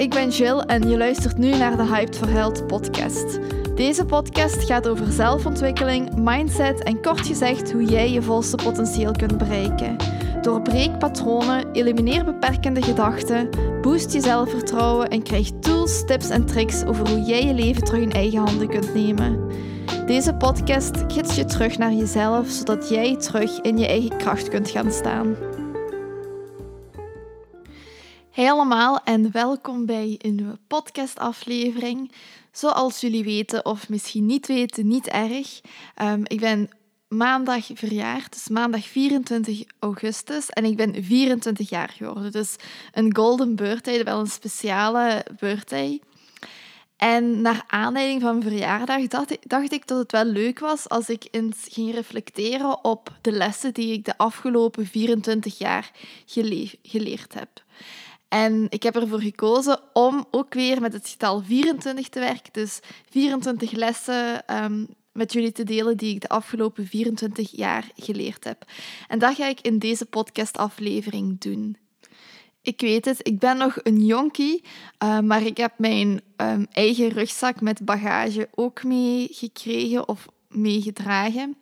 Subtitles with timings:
[0.00, 3.38] ik ben Jill en je luistert nu naar de Hyped for podcast.
[3.74, 9.38] Deze podcast gaat over zelfontwikkeling, mindset en kort gezegd hoe jij je volste potentieel kunt
[9.38, 9.96] bereiken.
[10.42, 13.48] Doorbreek patronen, elimineer beperkende gedachten,
[13.80, 18.02] boost je zelfvertrouwen en krijg tools, tips en tricks over hoe jij je leven terug
[18.02, 19.50] in eigen handen kunt nemen.
[20.06, 24.70] Deze podcast gids je terug naar jezelf, zodat jij terug in je eigen kracht kunt
[24.70, 25.49] gaan staan.
[28.40, 32.12] Hey allemaal en welkom bij een nieuwe podcastaflevering.
[32.52, 35.60] Zoals jullie weten of misschien niet weten, niet erg.
[36.02, 36.68] Um, ik ben
[37.08, 40.48] maandag verjaard, dus maandag 24 augustus.
[40.48, 42.32] En ik ben 24 jaar geworden.
[42.32, 42.56] Dus
[42.92, 46.00] een golden birthday, wel een speciale birthday.
[46.96, 50.88] En naar aanleiding van mijn verjaardag dacht ik, dacht ik dat het wel leuk was
[50.88, 55.90] als ik eens ging reflecteren op de lessen die ik de afgelopen 24 jaar
[56.82, 57.48] geleerd heb.
[58.30, 62.52] En ik heb ervoor gekozen om ook weer met het getal 24 te werken.
[62.52, 68.44] Dus 24 lessen um, met jullie te delen die ik de afgelopen 24 jaar geleerd
[68.44, 68.64] heb.
[69.08, 71.76] En dat ga ik in deze podcastaflevering doen.
[72.62, 74.64] Ik weet het, ik ben nog een jonkie,
[75.02, 81.56] uh, maar ik heb mijn um, eigen rugzak met bagage ook meegekregen of meegedragen.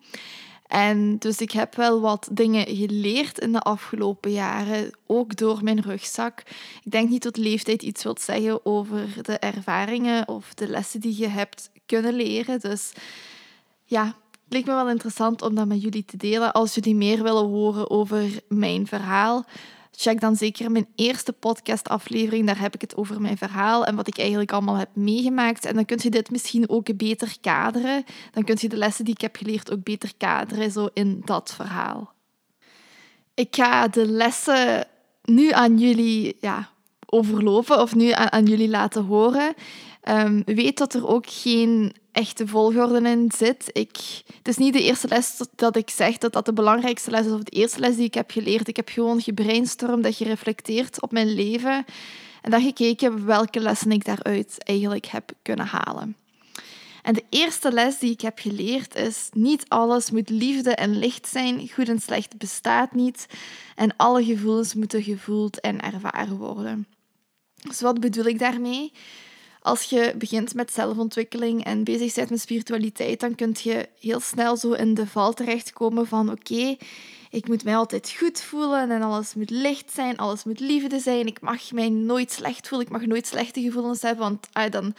[0.69, 5.81] En dus ik heb wel wat dingen geleerd in de afgelopen jaren, ook door mijn
[5.81, 6.43] rugzak.
[6.85, 11.19] Ik denk niet dat leeftijd iets wilt zeggen over de ervaringen of de lessen die
[11.19, 12.61] je hebt kunnen leren.
[12.61, 12.93] Dus
[13.85, 14.15] ja, het
[14.49, 16.53] lijkt me wel interessant om dat met jullie te delen.
[16.53, 19.45] Als jullie meer willen horen over mijn verhaal,
[19.91, 22.47] check dan zeker mijn eerste podcastaflevering.
[22.47, 25.65] Daar heb ik het over mijn verhaal en wat ik eigenlijk allemaal heb meegemaakt.
[25.65, 28.05] En dan kun je dit misschien ook beter kaderen.
[28.33, 31.55] Dan kun je de lessen die ik heb geleerd ook beter kaderen, zo in dat
[31.55, 32.13] verhaal.
[33.35, 34.87] Ik ga de lessen
[35.25, 36.69] nu aan jullie ja,
[37.07, 39.55] overlopen of nu aan, aan jullie laten horen.
[40.09, 43.71] Um, weet dat er ook geen echte volgorde in zit.
[43.73, 47.27] Ik, het is niet de eerste les dat ik zeg dat dat de belangrijkste les
[47.27, 48.69] is of de eerste les die ik heb geleerd.
[48.69, 51.85] Ik heb gewoon gebrainstormd, dat gereflecteerd op mijn leven
[52.43, 56.17] en dan gekeken welke lessen ik daaruit eigenlijk heb kunnen halen.
[57.03, 61.29] En de eerste les die ik heb geleerd is: niet alles moet liefde en licht
[61.29, 61.69] zijn.
[61.75, 63.27] Goed en slecht bestaat niet.
[63.75, 66.87] En alle gevoelens moeten gevoeld en ervaren worden.
[67.69, 68.93] Dus wat bedoel ik daarmee?
[69.69, 74.57] Als je begint met zelfontwikkeling en bezig bent met spiritualiteit, dan kun je heel snel
[74.57, 76.77] zo in de val terechtkomen van oké,
[77.31, 81.27] ik moet mij altijd goed voelen en alles moet licht zijn, alles moet liefde zijn.
[81.27, 84.95] Ik mag mij nooit slecht voelen, ik mag nooit slechte gevoelens hebben, want ah, dan,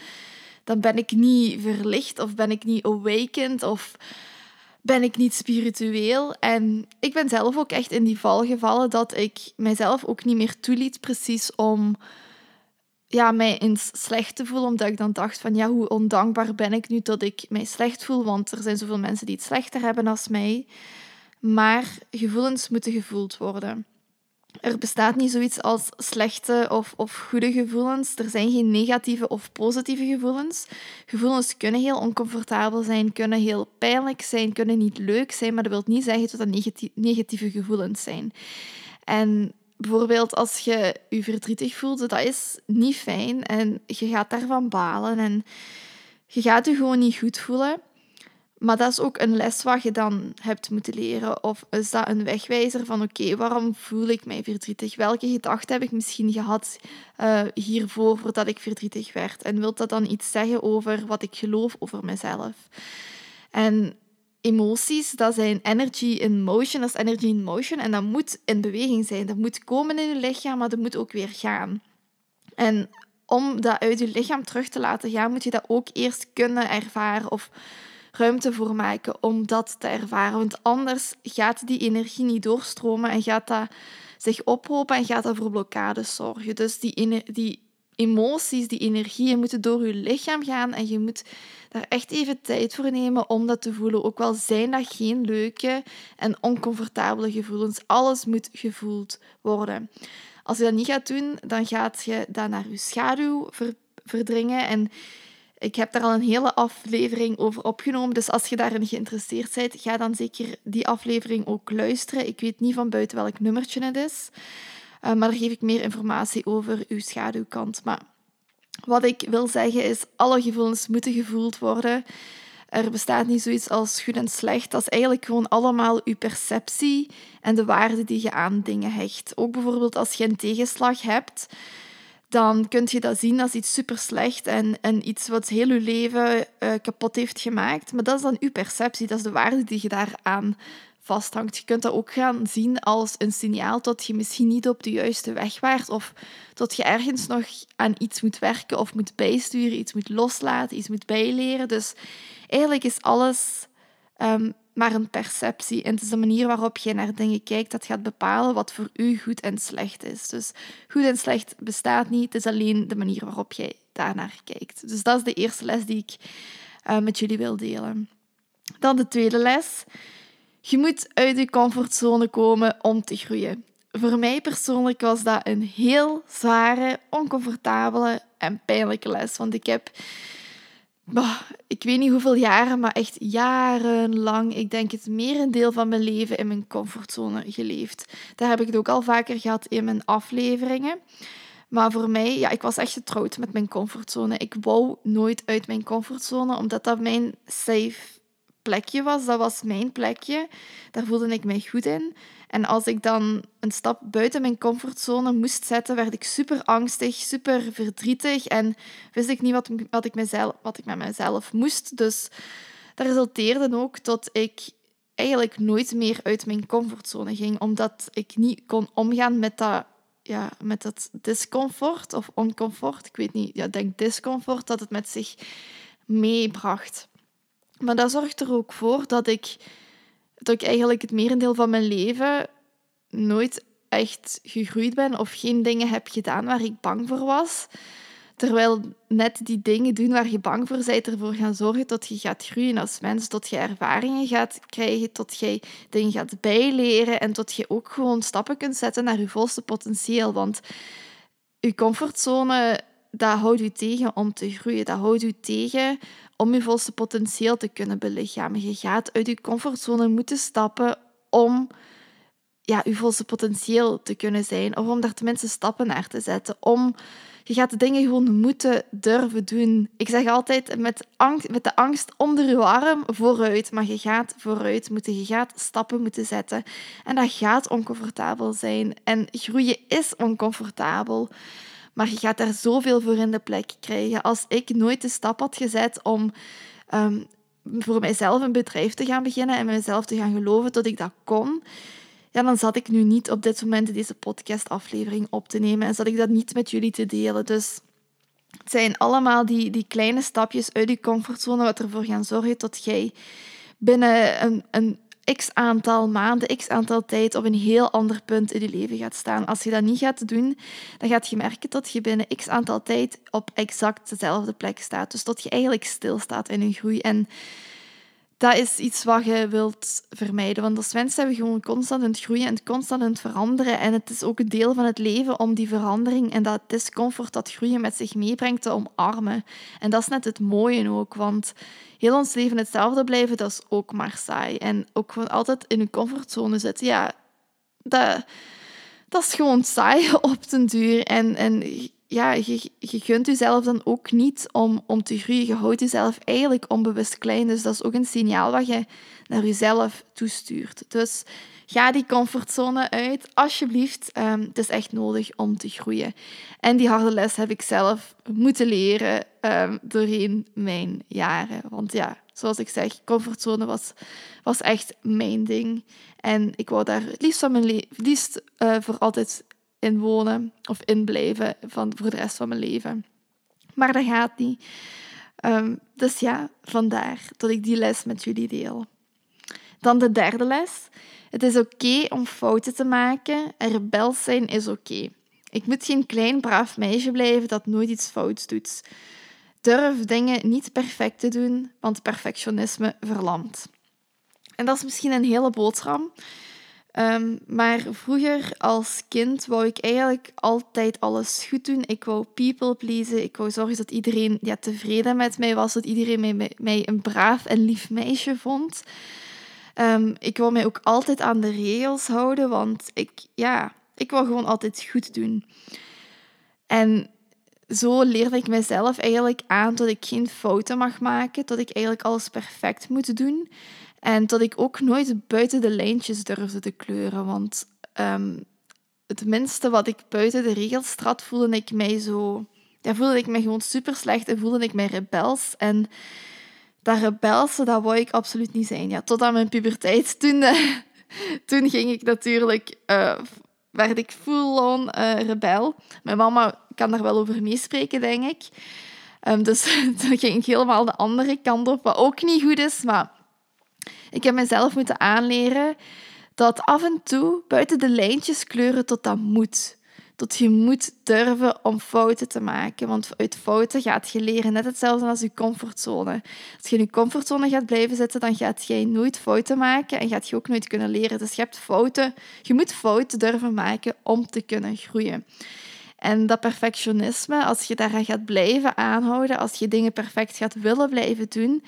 [0.63, 3.95] dan ben ik niet verlicht of ben ik niet awakened of
[4.81, 6.33] ben ik niet spiritueel.
[6.33, 10.37] En ik ben zelf ook echt in die val gevallen dat ik mijzelf ook niet
[10.37, 11.95] meer toeliet precies om
[13.11, 16.73] ja, mij eens slecht te voelen, omdat ik dan dacht van ja, hoe ondankbaar ben
[16.73, 19.81] ik nu dat ik mij slecht voel, want er zijn zoveel mensen die het slechter
[19.81, 20.65] hebben dan mij.
[21.39, 23.85] Maar gevoelens moeten gevoeld worden.
[24.61, 28.15] Er bestaat niet zoiets als slechte of, of goede gevoelens.
[28.15, 30.67] Er zijn geen negatieve of positieve gevoelens.
[31.05, 35.71] Gevoelens kunnen heel oncomfortabel zijn, kunnen heel pijnlijk zijn, kunnen niet leuk zijn, maar dat
[35.71, 38.31] wil niet zeggen dat dat negatieve gevoelens zijn.
[39.03, 44.69] En bijvoorbeeld als je je verdrietig voelt, dat is niet fijn en je gaat daarvan
[44.69, 45.45] balen en
[46.25, 47.81] je gaat je gewoon niet goed voelen.
[48.57, 51.43] Maar dat is ook een les wat je dan hebt moeten leren.
[51.43, 54.95] Of is dat een wegwijzer van oké, waarom voel ik mij verdrietig?
[54.95, 56.79] Welke gedachten heb ik misschien gehad
[57.21, 59.41] uh, hiervoor voordat ik verdrietig werd?
[59.41, 62.55] En wil dat dan iets zeggen over wat ik geloof over mezelf?
[63.51, 63.93] En
[64.41, 68.61] emoties, dat zijn energy in motion, dat is energy in motion en dat moet in
[68.61, 69.25] beweging zijn.
[69.25, 71.81] Dat moet komen in je lichaam, maar dat moet ook weer gaan.
[72.55, 72.89] En
[73.25, 76.69] om dat uit je lichaam terug te laten gaan, moet je dat ook eerst kunnen
[76.69, 77.49] ervaren of
[78.11, 80.37] ruimte voor maken om dat te ervaren.
[80.37, 83.67] Want anders gaat die energie niet doorstromen en gaat dat
[84.17, 86.55] zich ophopen en gaat dat voor blokkades zorgen.
[86.55, 87.68] Dus die, die
[87.99, 91.23] emoties, die energieën moeten door je lichaam gaan en je moet
[91.69, 94.03] daar echt even tijd voor nemen om dat te voelen.
[94.03, 95.83] Ook al zijn dat geen leuke
[96.15, 97.79] en oncomfortabele gevoelens.
[97.85, 99.89] Alles moet gevoeld worden.
[100.43, 103.49] Als je dat niet gaat doen, dan gaat je dat naar je schaduw
[104.05, 104.67] verdringen.
[104.67, 104.91] En
[105.57, 108.13] ik heb daar al een hele aflevering over opgenomen.
[108.13, 112.27] Dus als je daarin geïnteresseerd bent, ga dan zeker die aflevering ook luisteren.
[112.27, 114.29] Ik weet niet van buiten welk nummertje het is.
[115.01, 117.81] Uh, maar daar geef ik meer informatie over uw schaduwkant.
[117.83, 118.01] Maar
[118.85, 122.05] wat ik wil zeggen is, alle gevoelens moeten gevoeld worden.
[122.69, 124.71] Er bestaat niet zoiets als goed en slecht.
[124.71, 127.09] Dat is eigenlijk gewoon allemaal uw perceptie
[127.41, 129.31] en de waarde die je aan dingen hecht.
[129.35, 131.47] Ook bijvoorbeeld als je een tegenslag hebt,
[132.29, 135.79] dan kun je dat zien als iets super slecht en, en iets wat heel je
[135.79, 137.93] leven uh, kapot heeft gemaakt.
[137.93, 140.57] Maar dat is dan uw perceptie, dat is de waarde die je daaraan
[140.99, 141.57] vasthangt.
[141.57, 144.91] Je kunt dat ook gaan zien als een signaal dat je misschien niet op de
[144.91, 146.13] juiste weg waart of
[146.53, 150.89] dat je ergens nog aan iets moet werken of moet bijsturen, iets moet loslaten, iets
[150.89, 151.67] moet bijleren.
[151.67, 151.93] Dus
[152.47, 153.67] eigenlijk is alles
[154.17, 155.83] um, maar een perceptie.
[155.83, 158.89] En het is de manier waarop je naar dingen kijkt dat gaat bepalen wat voor
[158.93, 160.27] u goed en slecht is.
[160.27, 160.51] Dus
[160.87, 164.87] goed en slecht bestaat niet, het is alleen de manier waarop jij daarnaar kijkt.
[164.89, 166.15] Dus dat is de eerste les die ik
[166.89, 168.09] uh, met jullie wil delen.
[168.79, 169.83] Dan de tweede les.
[170.69, 173.63] Je moet uit je comfortzone komen om te groeien.
[173.91, 179.37] Voor mij persoonlijk was dat een heel zware, oncomfortabele en pijnlijke les.
[179.37, 179.89] Want ik heb
[181.67, 186.37] ik weet niet hoeveel jaren, maar echt jarenlang, ik denk het merendeel van mijn leven
[186.37, 188.13] in mijn comfortzone geleefd.
[188.35, 190.99] Daar heb ik het ook al vaker gehad in mijn afleveringen.
[191.67, 194.37] Maar voor mij, ja, ik was echt getrouwd met mijn comfortzone.
[194.37, 198.18] Ik wou nooit uit mijn comfortzone, omdat dat mijn safe
[198.69, 199.25] plekje was.
[199.25, 200.47] Dat was mijn plekje.
[200.91, 202.15] Daar voelde ik mij goed in.
[202.47, 207.15] En als ik dan een stap buiten mijn comfortzone moest zetten, werd ik super angstig,
[207.15, 208.75] super verdrietig en
[209.11, 211.97] wist ik niet wat, wat, ik, mezelf, wat ik met mezelf moest.
[211.97, 212.27] Dus
[212.95, 214.69] dat resulteerde ook dat ik
[215.15, 219.85] eigenlijk nooit meer uit mijn comfortzone ging, omdat ik niet kon omgaan met dat,
[220.21, 223.05] ja, met dat discomfort of oncomfort.
[223.05, 225.35] Ik weet niet, ja, ik denk discomfort dat het met zich
[226.05, 227.07] meebracht.
[227.79, 229.55] Maar dat zorgt er ook voor dat ik
[230.35, 232.47] dat ik eigenlijk het merendeel van mijn leven
[233.09, 237.67] nooit echt gegroeid ben of geen dingen heb gedaan waar ik bang voor was.
[238.35, 242.17] Terwijl net die dingen doen waar je bang voor bent, ervoor gaan zorgen dat je
[242.17, 247.33] gaat groeien als mens, dat je ervaringen gaat krijgen, dat je dingen gaat bijleren en
[247.33, 250.33] dat je ook gewoon stappen kunt zetten naar je volste potentieel.
[250.33, 250.59] Want
[251.59, 252.79] je comfortzone,
[253.11, 254.85] dat houdt je tegen om te groeien.
[254.85, 255.99] Dat houdt je tegen
[256.35, 258.61] om je volste potentieel te kunnen belichamen.
[258.61, 260.97] Je gaat uit je comfortzone moeten stappen
[261.29, 261.67] om
[262.61, 264.77] ja, je volste potentieel te kunnen zijn.
[264.77, 266.55] Of om daar tenminste stappen naar te zetten.
[266.59, 266.95] Om,
[267.43, 269.89] je gaat de dingen gewoon moeten durven doen.
[269.97, 273.71] Ik zeg altijd met, angst, met de angst onder je arm vooruit.
[273.71, 275.17] Maar je gaat vooruit moeten.
[275.17, 276.63] Je gaat stappen moeten zetten.
[277.03, 278.93] En dat gaat oncomfortabel zijn.
[279.03, 281.29] En groeien is oncomfortabel.
[281.93, 284.21] Maar je gaat daar zoveel voor in de plek krijgen.
[284.21, 286.31] Als ik nooit de stap had gezet om
[286.93, 287.27] um,
[287.63, 291.11] voor mijzelf een bedrijf te gaan beginnen en mezelf te gaan geloven dat ik dat
[291.23, 291.63] kon,
[292.31, 295.95] ja, dan zat ik nu niet op dit moment deze podcastaflevering op te nemen en
[295.95, 297.45] zat ik dat niet met jullie te delen.
[297.45, 297.79] Dus
[298.57, 302.83] het zijn allemaal die, die kleine stapjes uit je comfortzone wat ervoor gaan zorgen dat
[302.83, 303.11] jij
[303.77, 304.99] binnen een, een
[305.33, 309.15] x aantal maanden, x aantal tijd op een heel ander punt in je leven gaat
[309.15, 309.45] staan.
[309.45, 310.57] Als je dat niet gaat doen,
[310.97, 315.11] dan gaat je merken dat je binnen x aantal tijd op exact dezelfde plek staat.
[315.11, 316.99] Dus dat je eigenlijk stilstaat in je groei.
[316.99, 317.27] En
[318.39, 320.63] dat is iets wat je wilt vermijden.
[320.63, 323.79] Want als mensen hebben we gewoon constant aan het groeien en constant aan het veranderen.
[323.79, 327.33] En het is ook een deel van het leven om die verandering en dat discomfort
[327.33, 329.45] dat groeien met zich meebrengt te omarmen.
[329.79, 331.53] En dat is net het mooie ook, want
[331.97, 334.57] heel ons leven hetzelfde blijven, dat is ook maar saai.
[334.57, 337.11] En ook gewoon altijd in een comfortzone zitten, ja,
[337.77, 338.25] dat,
[339.09, 341.03] dat is gewoon saai op den duur.
[341.03, 341.63] En, en
[342.11, 345.45] ja, je, gunt jezelf dan ook niet om, om te groeien.
[345.45, 347.47] Je houdt jezelf eigenlijk onbewust klein.
[347.47, 348.85] Dus dat is ook een signaal wat je
[349.27, 350.83] naar jezelf toestuurt.
[350.87, 351.23] Dus
[351.65, 354.11] ga die comfortzone uit, alsjeblieft.
[354.17, 356.13] Um, het is echt nodig om te groeien.
[356.59, 361.61] En die harde les heb ik zelf moeten leren um, doorheen mijn jaren.
[361.69, 363.93] Want ja, zoals ik zeg, comfortzone was,
[364.43, 365.83] was echt mijn ding.
[366.19, 369.43] En ik wou daar liefst, van mijn liefst uh, voor altijd
[369.79, 373.05] in wonen of in blijven van, voor de rest van mijn leven.
[373.73, 374.65] Maar dat gaat niet.
[375.45, 378.85] Um, dus ja, vandaar dat ik die les met jullie deel.
[379.79, 380.87] Dan de derde les.
[381.29, 385.09] Het is oké om fouten te maken en rebels zijn is oké.
[385.49, 388.83] Ik moet geen klein braaf meisje blijven dat nooit iets fouts doet.
[389.61, 393.67] Durf dingen niet perfect te doen, want perfectionisme verlamt.
[394.55, 396.01] En dat is misschien een hele boodschap,
[396.99, 401.83] Ehm, maar vroeger als kind wou ik eigenlijk altijd alles goed doen.
[401.85, 403.23] Ik wou people pleasen.
[403.23, 405.73] Ik wou zorgen dat iedereen ja, tevreden met mij was.
[405.73, 408.83] Dat iedereen mij, een braaf en lief meisje vond.
[409.75, 414.25] Um, ik wou mij ook altijd aan de regels houden, want ik, ja, ik wou
[414.25, 415.45] gewoon altijd goed doen.
[416.67, 417.09] En
[417.69, 422.05] zo leerde ik mezelf eigenlijk aan dat ik geen fouten mag maken, dat ik eigenlijk
[422.05, 423.49] alles perfect moet doen.
[423.99, 427.25] En dat ik ook nooit buiten de lijntjes durfde te kleuren.
[427.25, 428.37] Want ehm,
[429.07, 432.45] het minste wat ik buiten de regels trad, voelde ik mij zo...
[432.81, 435.53] Ja, voelde ik me gewoon super slecht en voelde ik mij rebels.
[435.57, 435.89] En
[436.81, 438.89] dat rebelse, dat wou ik absoluut niet zijn.
[438.89, 440.19] Ja, tot aan mijn puberteit.
[440.19, 440.77] Toen, uh,
[441.45, 442.75] toen ging ik natuurlijk...
[442.87, 443.19] Uh,
[443.69, 445.75] werd ik full-on uh, rebel.
[446.03, 448.47] Mijn mama kan daar wel over meespreken, denk ik.
[449.27, 449.61] Um, dus
[449.99, 452.83] toen ging ik helemaal de andere kant op, wat ook niet goed is.
[452.83, 453.11] Maar
[454.09, 455.75] ik heb mezelf moeten aanleren
[456.35, 459.77] dat af en toe buiten de lijntjes kleuren tot dat moet.
[460.15, 462.87] Tot je moet durven om fouten te maken.
[462.87, 464.53] Want uit fouten gaat je leren.
[464.53, 466.21] Net hetzelfde als je comfortzone.
[466.61, 470.09] Als je in je comfortzone gaat blijven zitten, dan gaat jij nooit fouten maken en
[470.09, 471.17] gaat je ook nooit kunnen leren.
[471.17, 472.13] Dus je hebt fouten.
[472.41, 475.25] Je moet fouten durven maken om te kunnen groeien.
[475.97, 480.89] En dat perfectionisme, als je daaraan gaat blijven aanhouden, als je dingen perfect gaat willen
[480.89, 481.63] blijven doen,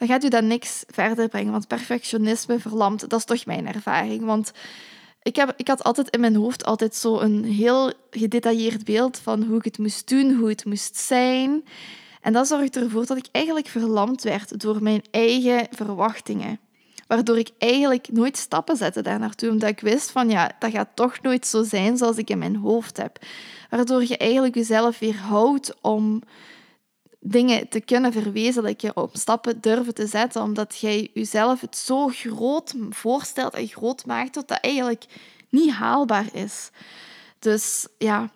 [0.00, 1.52] dan gaat u dat niks verder brengen.
[1.52, 4.24] Want perfectionisme verlamt, dat is toch mijn ervaring.
[4.24, 4.52] Want
[5.22, 9.42] ik, heb, ik had altijd in mijn hoofd altijd zo een heel gedetailleerd beeld van
[9.42, 11.64] hoe ik het moest doen, hoe het moest zijn.
[12.20, 16.58] En dat zorgde ervoor dat ik eigenlijk verlamd werd door mijn eigen verwachtingen.
[17.06, 20.88] Waardoor ik eigenlijk nooit stappen zette daar naartoe, omdat ik wist van ja, dat gaat
[20.94, 23.18] toch nooit zo zijn zoals ik in mijn hoofd heb.
[23.70, 26.22] Waardoor je eigenlijk jezelf weer houdt om
[27.20, 32.74] dingen te kunnen verwezenlijken, om stappen durven te zetten, omdat jij jezelf het zo groot
[32.90, 35.04] voorstelt en groot maakt dat dat eigenlijk
[35.48, 36.70] niet haalbaar is.
[37.38, 38.30] Dus ja,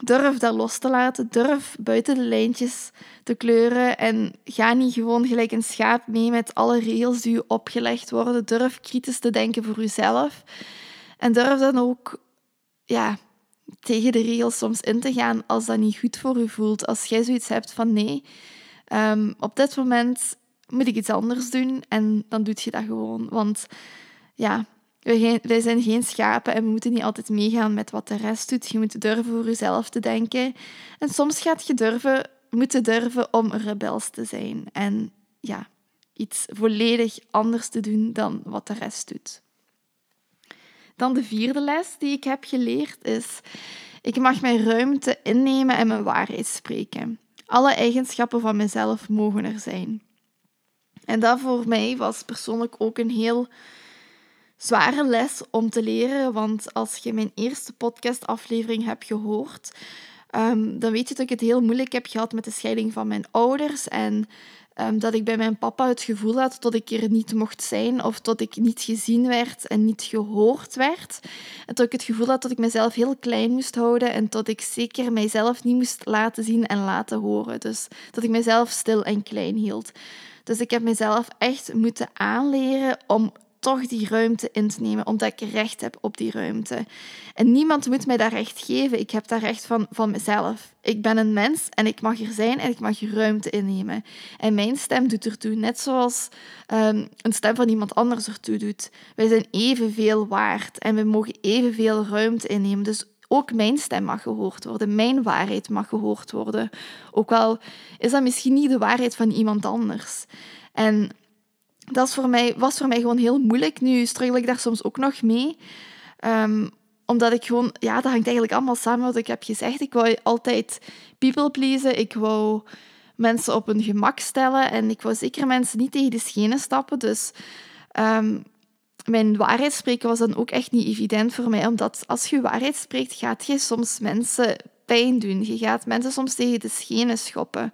[0.00, 2.90] durf dat los te laten, durf buiten de lijntjes
[3.22, 7.44] te kleuren en ga niet gewoon gelijk een schaap mee met alle regels die je
[7.46, 8.44] opgelegd worden.
[8.44, 10.42] Durf kritisch te denken voor jezelf
[11.18, 12.20] en durf dan ook
[12.84, 13.18] ja,
[13.80, 16.86] tegen de regels soms in te gaan als dat niet goed voor je voelt.
[16.86, 18.24] Als jij zoiets hebt van nee,
[18.92, 20.36] um, op dit moment
[20.68, 23.28] moet ik iets anders doen en dan doe je dat gewoon.
[23.28, 23.66] Want
[24.34, 24.66] ja,
[25.42, 28.68] wij zijn geen schapen en we moeten niet altijd meegaan met wat de rest doet.
[28.68, 30.54] Je moet durven voor jezelf te denken.
[30.98, 34.64] En soms gaat je durven, moeten durven om rebels te zijn.
[34.72, 35.68] En ja,
[36.12, 39.42] iets volledig anders te doen dan wat de rest doet.
[41.02, 43.40] Dan de vierde les die ik heb geleerd is:
[44.00, 47.18] ik mag mijn ruimte innemen en mijn waarheid spreken.
[47.46, 50.02] Alle eigenschappen van mezelf mogen er zijn.
[51.04, 53.48] En dat voor mij was persoonlijk ook een heel
[54.56, 59.72] zware les om te leren, want als je mijn eerste podcastaflevering hebt gehoord,
[60.36, 63.06] um, dan weet je dat ik het heel moeilijk heb gehad met de scheiding van
[63.06, 64.28] mijn ouders en
[64.80, 68.04] um, dat ik bij mijn papa het gevoel had dat ik er niet mocht zijn
[68.04, 71.18] of dat ik niet gezien werd en niet gehoord werd.
[71.66, 74.48] En dat ik het gevoel had dat ik mezelf heel klein moest houden en dat
[74.48, 77.60] ik zeker mijzelf niet moest laten zien en laten horen.
[77.60, 79.92] Dus dat ik mezelf stil en klein hield.
[80.44, 85.32] Dus ik heb mezelf echt moeten aanleren om toch die ruimte in te nemen, omdat
[85.32, 86.86] ik recht heb op die ruimte.
[87.34, 88.98] En niemand moet mij dat recht geven.
[88.98, 90.74] Ik heb dat recht van, van mezelf.
[90.80, 94.04] Ik ben een mens en ik mag er zijn en ik mag ruimte innemen.
[94.38, 96.28] En mijn stem doet ertoe, net zoals
[96.74, 98.90] um, een stem van iemand anders ertoe doet.
[99.16, 102.84] Wij zijn evenveel waard en we mogen evenveel ruimte innemen.
[102.84, 106.70] Dus ook mijn stem mag gehoord worden, mijn waarheid mag gehoord worden.
[107.10, 107.58] Ook al
[107.98, 110.24] is dat misschien niet de waarheid van iemand anders.
[110.72, 111.10] En
[111.84, 113.80] dat voor mij, was voor mij gewoon heel moeilijk.
[113.80, 115.56] Nu struggle ik daar soms ook nog mee.
[116.24, 116.70] Um,
[117.06, 117.74] omdat ik gewoon...
[117.78, 119.80] Ja, dat hangt eigenlijk allemaal samen wat ik heb gezegd.
[119.80, 120.78] Ik wou altijd
[121.18, 121.98] people pleasen.
[121.98, 122.62] Ik wou
[123.16, 124.70] mensen op hun gemak stellen.
[124.70, 126.98] En ik wou zeker mensen niet tegen de schenen stappen.
[126.98, 127.30] Dus
[127.98, 128.44] um,
[129.04, 131.66] mijn waarheid spreken was dan ook echt niet evident voor mij.
[131.66, 135.44] Omdat als je waarheid spreekt, gaat je soms mensen pijn doen.
[135.44, 137.72] Je gaat mensen soms tegen de schenen schoppen.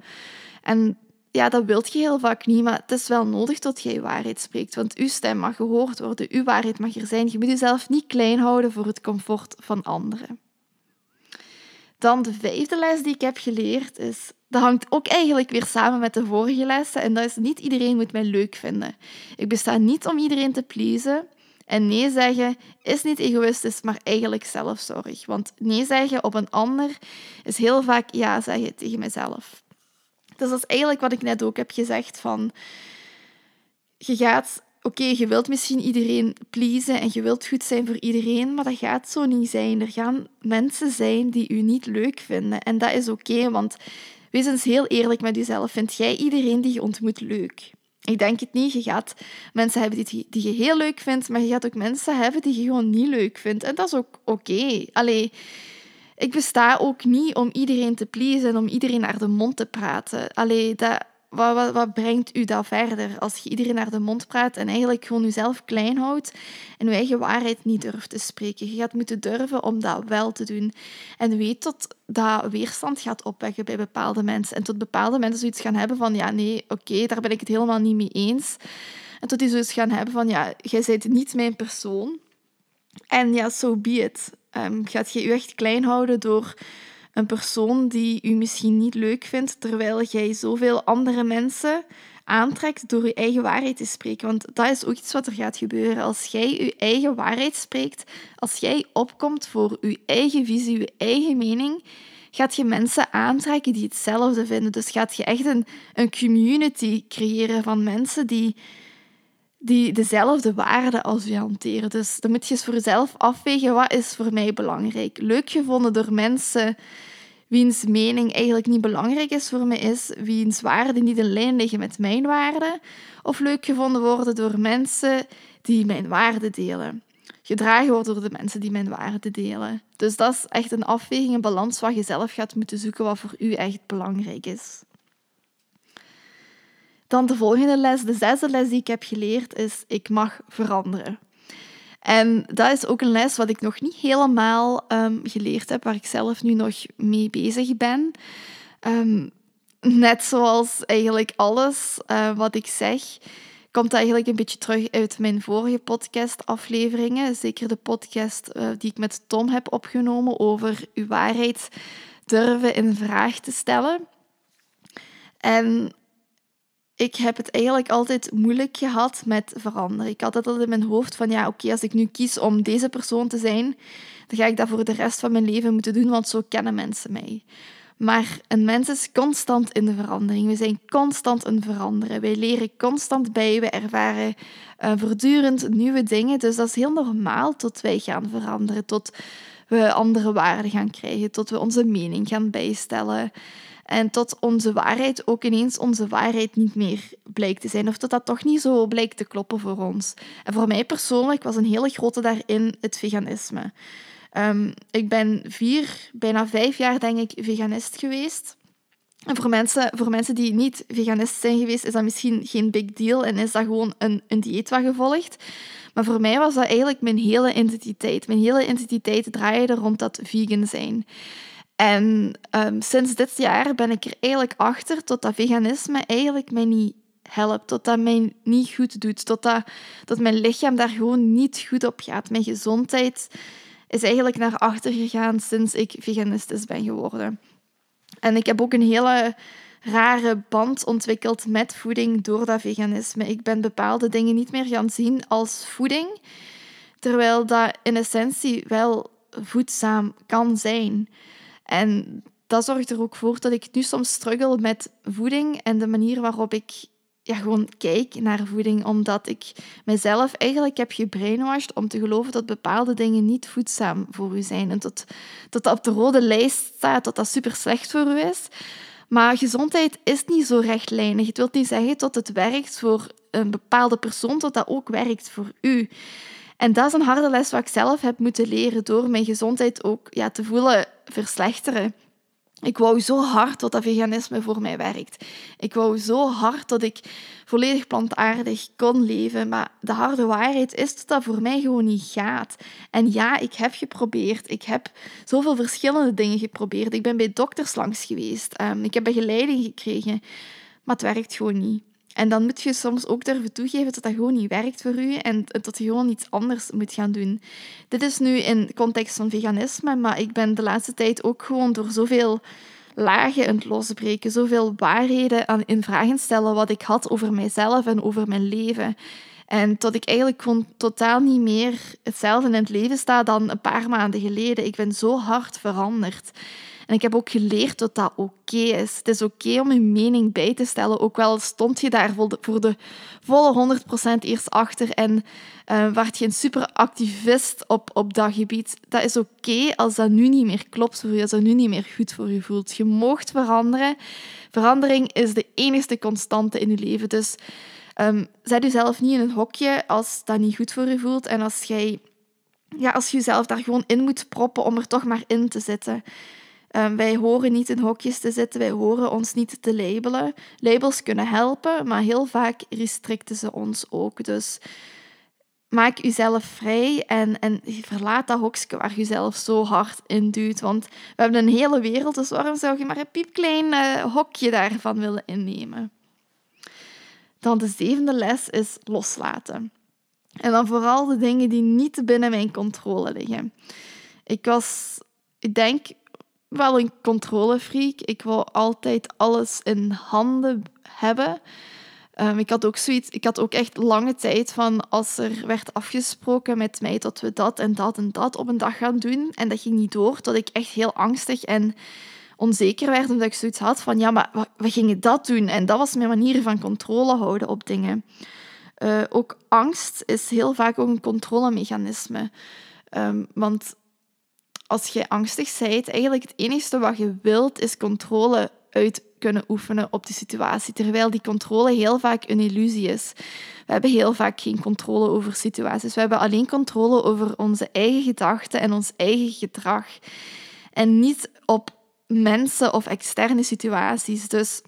[0.63, 0.99] En
[1.31, 4.41] ja, dat wilt je heel vaak niet, maar het is wel nodig dat je waarheid
[4.41, 4.75] spreekt.
[4.75, 7.29] Want uw stem mag gehoord worden, uw waarheid mag er zijn.
[7.31, 10.39] Je moet jezelf niet klein houden voor het comfort van anderen.
[11.99, 16.01] Dan de vijfde les die ik heb geleerd is, dat hangt ook eigenlijk weer samen
[16.01, 18.97] met de vorige lessen, en dat is niet iedereen moet mij leuk vinden.
[19.37, 21.27] Ik besta niet om iedereen te pleasen.
[21.67, 25.27] En nee zeggen is niet egoïstisch, maar eigenlijk zelfzorg.
[25.27, 26.99] Want nee zeggen op een ander
[27.45, 29.63] is heel vaak ja zeggen tegen mezelf.
[30.39, 32.51] Dus dat is eigenlijk wat ik net ook heb gezegd van...
[33.97, 34.63] Je gaat...
[34.83, 38.79] Oké, je wilt misschien iedereen pleasen en je wilt goed zijn voor iedereen, maar dat
[38.79, 39.81] gaat zo niet zijn.
[39.81, 42.61] Er gaan mensen zijn die u niet leuk vinden.
[42.61, 43.77] En dat is oké, want
[44.31, 45.71] wees eens heel eerlijk met jezelf.
[45.71, 47.71] Vind jij iedereen die je ontmoet leuk?
[48.01, 48.73] Ik denk het niet.
[48.73, 49.15] Je gaat
[49.53, 52.57] mensen hebben die, die je heel leuk vindt, maar je gaat ook mensen hebben die
[52.57, 53.65] je gewoon niet leuk vindt.
[53.65, 54.53] En dat is ook oké.
[54.53, 54.89] Okay.
[54.93, 55.33] Allee,
[56.19, 59.67] ik besta ook niet om iedereen te pleasen en om iedereen naar de mond te
[59.67, 60.33] praten.
[60.33, 60.99] Allee, dat,
[61.29, 63.19] wat, wat, brengt u dat verder?
[63.19, 66.33] Als je iedereen naar de mond praat en eigenlijk gewoon jezelf klein houdt
[66.79, 68.71] en je eigen waarheid niet durft te spreken.
[68.71, 70.73] Je gaat moeten durven om dat wel te doen.
[71.19, 74.57] En weet dat dat weerstand gaat opwekken bij bepaalde mensen.
[74.57, 77.49] En tot bepaalde mensen zoiets gaan hebben van, ja, nee, oké, daar ben ik het
[77.49, 78.57] helemaal niet mee eens.
[79.21, 82.19] En tot die zoiets gaan hebben van, ja, jij bent niet mijn persoon.
[83.09, 84.31] En ja, so be it.
[84.57, 86.55] Um, gaat je je echt klein houden door
[87.13, 91.85] een persoon die u misschien niet leuk vindt, terwijl jij zoveel andere mensen
[92.25, 94.27] aantrekt door je eigen waarheid te spreken.
[94.27, 96.03] Want dat is ook iets wat er gaat gebeuren.
[96.03, 101.37] Als jij je eigen waarheid spreekt, als jij opkomt voor je eigen visie, je eigen
[101.37, 101.85] mening,
[102.31, 104.73] gaat je mensen aantrekken die hetzelfde vinden.
[104.73, 108.57] Dus gaat je echt een, een community creëren van mensen die,
[109.59, 111.91] die dezelfde waarden als je hanteren.
[111.91, 115.19] Dus dan moet je eens voor jezelf afwegen, wat is voor mij belangrijk?
[115.21, 116.77] Leuk gevonden door mensen
[117.47, 121.79] wiens mening eigenlijk niet belangrijk is voor mij is, wiens waarden niet in lijn liggen
[121.79, 122.81] met mijn waarden,
[123.23, 125.27] of leuk gevonden worden door mensen
[125.63, 127.03] die mijn waarden delen.
[127.43, 129.83] Gedragen worden door de mensen die mijn waarden delen.
[129.97, 133.19] Dus dat is echt een afweging, een balans waar je zelf gaat moeten zoeken wat
[133.19, 134.83] voor u echt belangrijk is.
[137.09, 141.19] Dan de volgende les, de zesde les die ik heb geleerd, is ik mag veranderen.
[142.01, 145.95] En dat is ook een les wat ik nog niet helemaal ehm, geleerd heb, waar
[145.95, 148.11] ik zelf nu nog mee bezig ben.
[148.81, 149.29] Ehm,
[149.81, 153.03] net zoals eigenlijk alles uh, wat ik zeg,
[153.71, 157.37] komt eigenlijk een beetje terug uit mijn vorige podcast-afleveringen.
[157.37, 161.69] Zeker de podcast uh, die ik met Tom heb opgenomen over uw waarheid
[162.25, 164.09] durven in vraag te stellen.
[165.39, 165.93] En
[166.99, 170.13] ik heb het eigenlijk altijd moeilijk gehad met veranderen.
[170.13, 172.89] Ik had altijd in mijn hoofd van, ja, oké, als ik nu kies om deze
[172.89, 173.77] persoon te zijn,
[174.27, 176.75] dan ga ik dat voor de rest van mijn leven moeten doen, want zo kennen
[176.75, 177.43] mensen mij.
[177.97, 180.47] Maar een mens is constant in de verandering.
[180.47, 182.21] We zijn constant in veranderen.
[182.21, 183.61] Wij leren constant bij.
[183.61, 184.35] We ervaren
[184.85, 186.39] uh, voortdurend nieuwe dingen.
[186.39, 188.85] Dus dat is heel normaal tot wij gaan veranderen.
[188.85, 189.11] Tot
[189.69, 191.31] we andere waarden gaan krijgen.
[191.31, 193.33] Tot we onze mening gaan bijstellen.
[193.89, 197.89] En tot onze waarheid ook ineens onze waarheid niet meer blijkt te zijn.
[197.89, 200.15] Of dat dat toch niet zo blijkt te kloppen voor ons.
[200.45, 203.73] En voor mij persoonlijk was een hele grote daarin het veganisme.
[204.33, 208.57] Um, ik ben vier, bijna vijf jaar denk ik veganist geweest.
[209.27, 212.85] En voor mensen, voor mensen die niet veganist zijn geweest, is dat misschien geen big
[212.85, 215.45] deal en is dat gewoon een, een dieet wat gevolgd.
[215.95, 218.27] Maar voor mij was dat eigenlijk mijn hele identiteit.
[218.27, 221.07] Mijn hele identiteit draaide rond dat vegan zijn.
[221.81, 226.65] En um, sinds dit jaar ben ik er eigenlijk achter tot dat veganisme eigenlijk mij
[226.65, 229.63] niet helpt, tot dat mij niet goed doet, tot dat,
[230.05, 232.31] dat mijn lichaam daar gewoon niet goed op gaat.
[232.31, 233.29] Mijn gezondheid
[233.89, 237.41] is eigenlijk naar achter gegaan sinds ik veganistisch ben geworden.
[238.21, 239.35] En ik heb ook een hele
[239.81, 243.29] rare band ontwikkeld met voeding door dat veganisme.
[243.29, 246.21] Ik ben bepaalde dingen niet meer gaan zien als voeding,
[246.99, 251.09] terwijl dat in essentie wel voedzaam kan zijn.
[251.69, 255.87] En dat zorgt er ook voor dat ik nu soms struggle met voeding en de
[255.87, 256.73] manier waarop ik
[257.23, 259.53] ja, gewoon kijk naar voeding, omdat ik
[259.85, 264.71] mezelf eigenlijk heb gebrainwashed om te geloven dat bepaalde dingen niet voedzaam voor u zijn.
[264.71, 265.05] En dat,
[265.51, 268.49] dat op de rode lijst staat, dat dat super slecht voor u is.
[269.09, 271.27] Maar gezondheid is niet zo rechtlijnig.
[271.27, 275.31] Het wil niet zeggen dat het werkt voor een bepaalde persoon, dat dat ook werkt
[275.31, 275.89] voor u.
[276.57, 279.85] En dat is een harde les wat ik zelf heb moeten leren door mijn gezondheid
[279.85, 281.95] ook ja, te voelen verslechteren.
[282.61, 285.25] Ik wou zo hard dat dat veganisme voor mij werkt.
[285.59, 287.01] Ik wou zo hard dat ik
[287.45, 289.49] volledig plantaardig kon leven.
[289.49, 292.57] Maar de harde waarheid is dat dat voor mij gewoon niet gaat.
[292.91, 294.51] En ja, ik heb geprobeerd.
[294.51, 294.91] Ik heb
[295.25, 296.95] zoveel verschillende dingen geprobeerd.
[296.95, 298.53] Ik ben bij dokters langs geweest.
[298.53, 300.23] Ehm, ik heb begeleiding gekregen.
[300.85, 301.83] Maar het werkt gewoon niet.
[302.19, 305.19] En dan moet je soms ook durven toegeven dat dat gewoon niet werkt voor je
[305.19, 307.41] en dat je gewoon iets anders moet gaan doen.
[307.89, 311.73] Dit is nu in context van veganisme, maar ik ben de laatste tijd ook gewoon
[311.73, 312.41] door zoveel
[312.95, 317.87] lagen aan het losbreken, zoveel waarheden aan in vragen stellen wat ik had over mijzelf
[317.87, 318.97] en over mijn leven.
[319.47, 323.61] En dat ik eigenlijk gewoon totaal niet meer hetzelfde in het leven sta dan een
[323.61, 324.65] paar maanden geleden.
[324.67, 326.31] Ik ben zo hard veranderd.
[326.89, 328.97] En ik heb ook geleerd dat dat oké is.
[328.97, 332.61] Het is oké om je mening bij te stellen, ook wel stond je daar voor
[332.61, 332.77] de
[333.23, 333.81] volle
[334.17, 335.25] 100% eerst achter en
[335.73, 338.77] uh, je een superactivist op, op dat gebied.
[338.89, 341.69] Dat is oké als dat nu niet meer klopt voor je, als dat nu niet
[341.69, 342.77] meer goed voor je voelt.
[342.77, 343.97] Je moogt veranderen.
[344.51, 347.09] Verandering is de enige constante in je leven.
[347.09, 347.35] Dus
[348.01, 351.41] um, zet jezelf niet in een hokje als dat niet goed voor je voelt en
[351.41, 352.01] als jij
[352.77, 355.61] ja, als je jezelf daar gewoon in moet proppen om er toch maar in te
[355.61, 356.05] zitten.
[356.77, 360.35] Um, wij horen niet in hokjes te zitten, wij horen ons niet te labelen.
[360.57, 364.25] Labels kunnen helpen, maar heel vaak restricten ze ons ook.
[364.25, 364.59] Dus
[365.69, 370.61] maak jezelf vrij en, en verlaat dat hokje waar je zelf zo hard in duwt.
[370.61, 370.85] Want
[371.17, 374.99] we hebben een hele wereld, dus waarom zou je maar een piepklein uh, hokje daarvan
[374.99, 375.91] willen innemen?
[377.39, 379.73] Dan de zevende les is loslaten.
[380.33, 383.53] En dan vooral de dingen die niet binnen mijn controle liggen.
[384.25, 384.99] Ik was,
[385.39, 385.87] ik denk,
[386.49, 388.01] wel een controlefreak.
[388.01, 391.41] Ik wil altijd alles in handen hebben.
[392.21, 395.75] Um, ik had ook zoiets, ik had ook echt lange tijd van als er werd
[395.75, 399.33] afgesproken met mij dat we dat en dat en dat op een dag gaan doen
[399.35, 401.75] en dat ging niet door, dat ik echt heel angstig en
[402.37, 405.79] onzeker werd omdat ik zoiets had van ja, maar we gingen dat doen en dat
[405.79, 408.05] was mijn manier van controle houden op dingen.
[408.79, 412.31] Uh, ook angst is heel vaak ook een controlemechanisme.
[412.97, 413.75] Um, want
[414.69, 419.89] als je angstig bent, eigenlijk het enige wat je wilt is controle uit kunnen oefenen
[419.91, 420.75] op die situatie.
[420.75, 423.13] Terwijl die controle heel vaak een illusie is.
[423.67, 425.95] We hebben heel vaak geen controle over situaties.
[425.95, 429.87] We hebben alleen controle over onze eigen gedachten en ons eigen gedrag.
[430.73, 431.71] En niet op
[432.07, 434.29] mensen of externe situaties.
[434.29, 434.63] Dus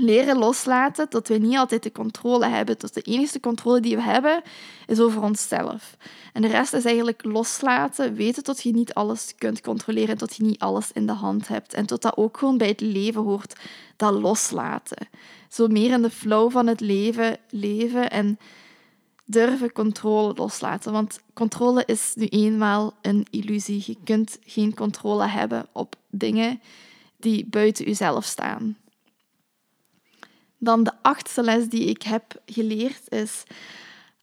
[0.00, 2.78] leren loslaten, dat we niet altijd de controle hebben.
[2.78, 4.42] Dat de enige controle die we hebben,
[4.86, 5.96] is over onszelf.
[6.32, 10.42] En de rest is eigenlijk loslaten, weten dat je niet alles kunt controleren, dat je
[10.42, 11.74] niet alles in de hand hebt.
[11.74, 13.60] En tot dat ook gewoon bij het leven hoort,
[13.96, 15.08] dat loslaten.
[15.48, 18.38] Zo meer in de flow van het leven leven en
[19.24, 20.92] durven controle loslaten.
[20.92, 23.82] Want controle is nu eenmaal een illusie.
[23.86, 26.60] Je kunt geen controle hebben op dingen
[27.16, 28.76] die buiten jezelf staan.
[30.62, 33.42] Dan de achtste les die ik heb geleerd is...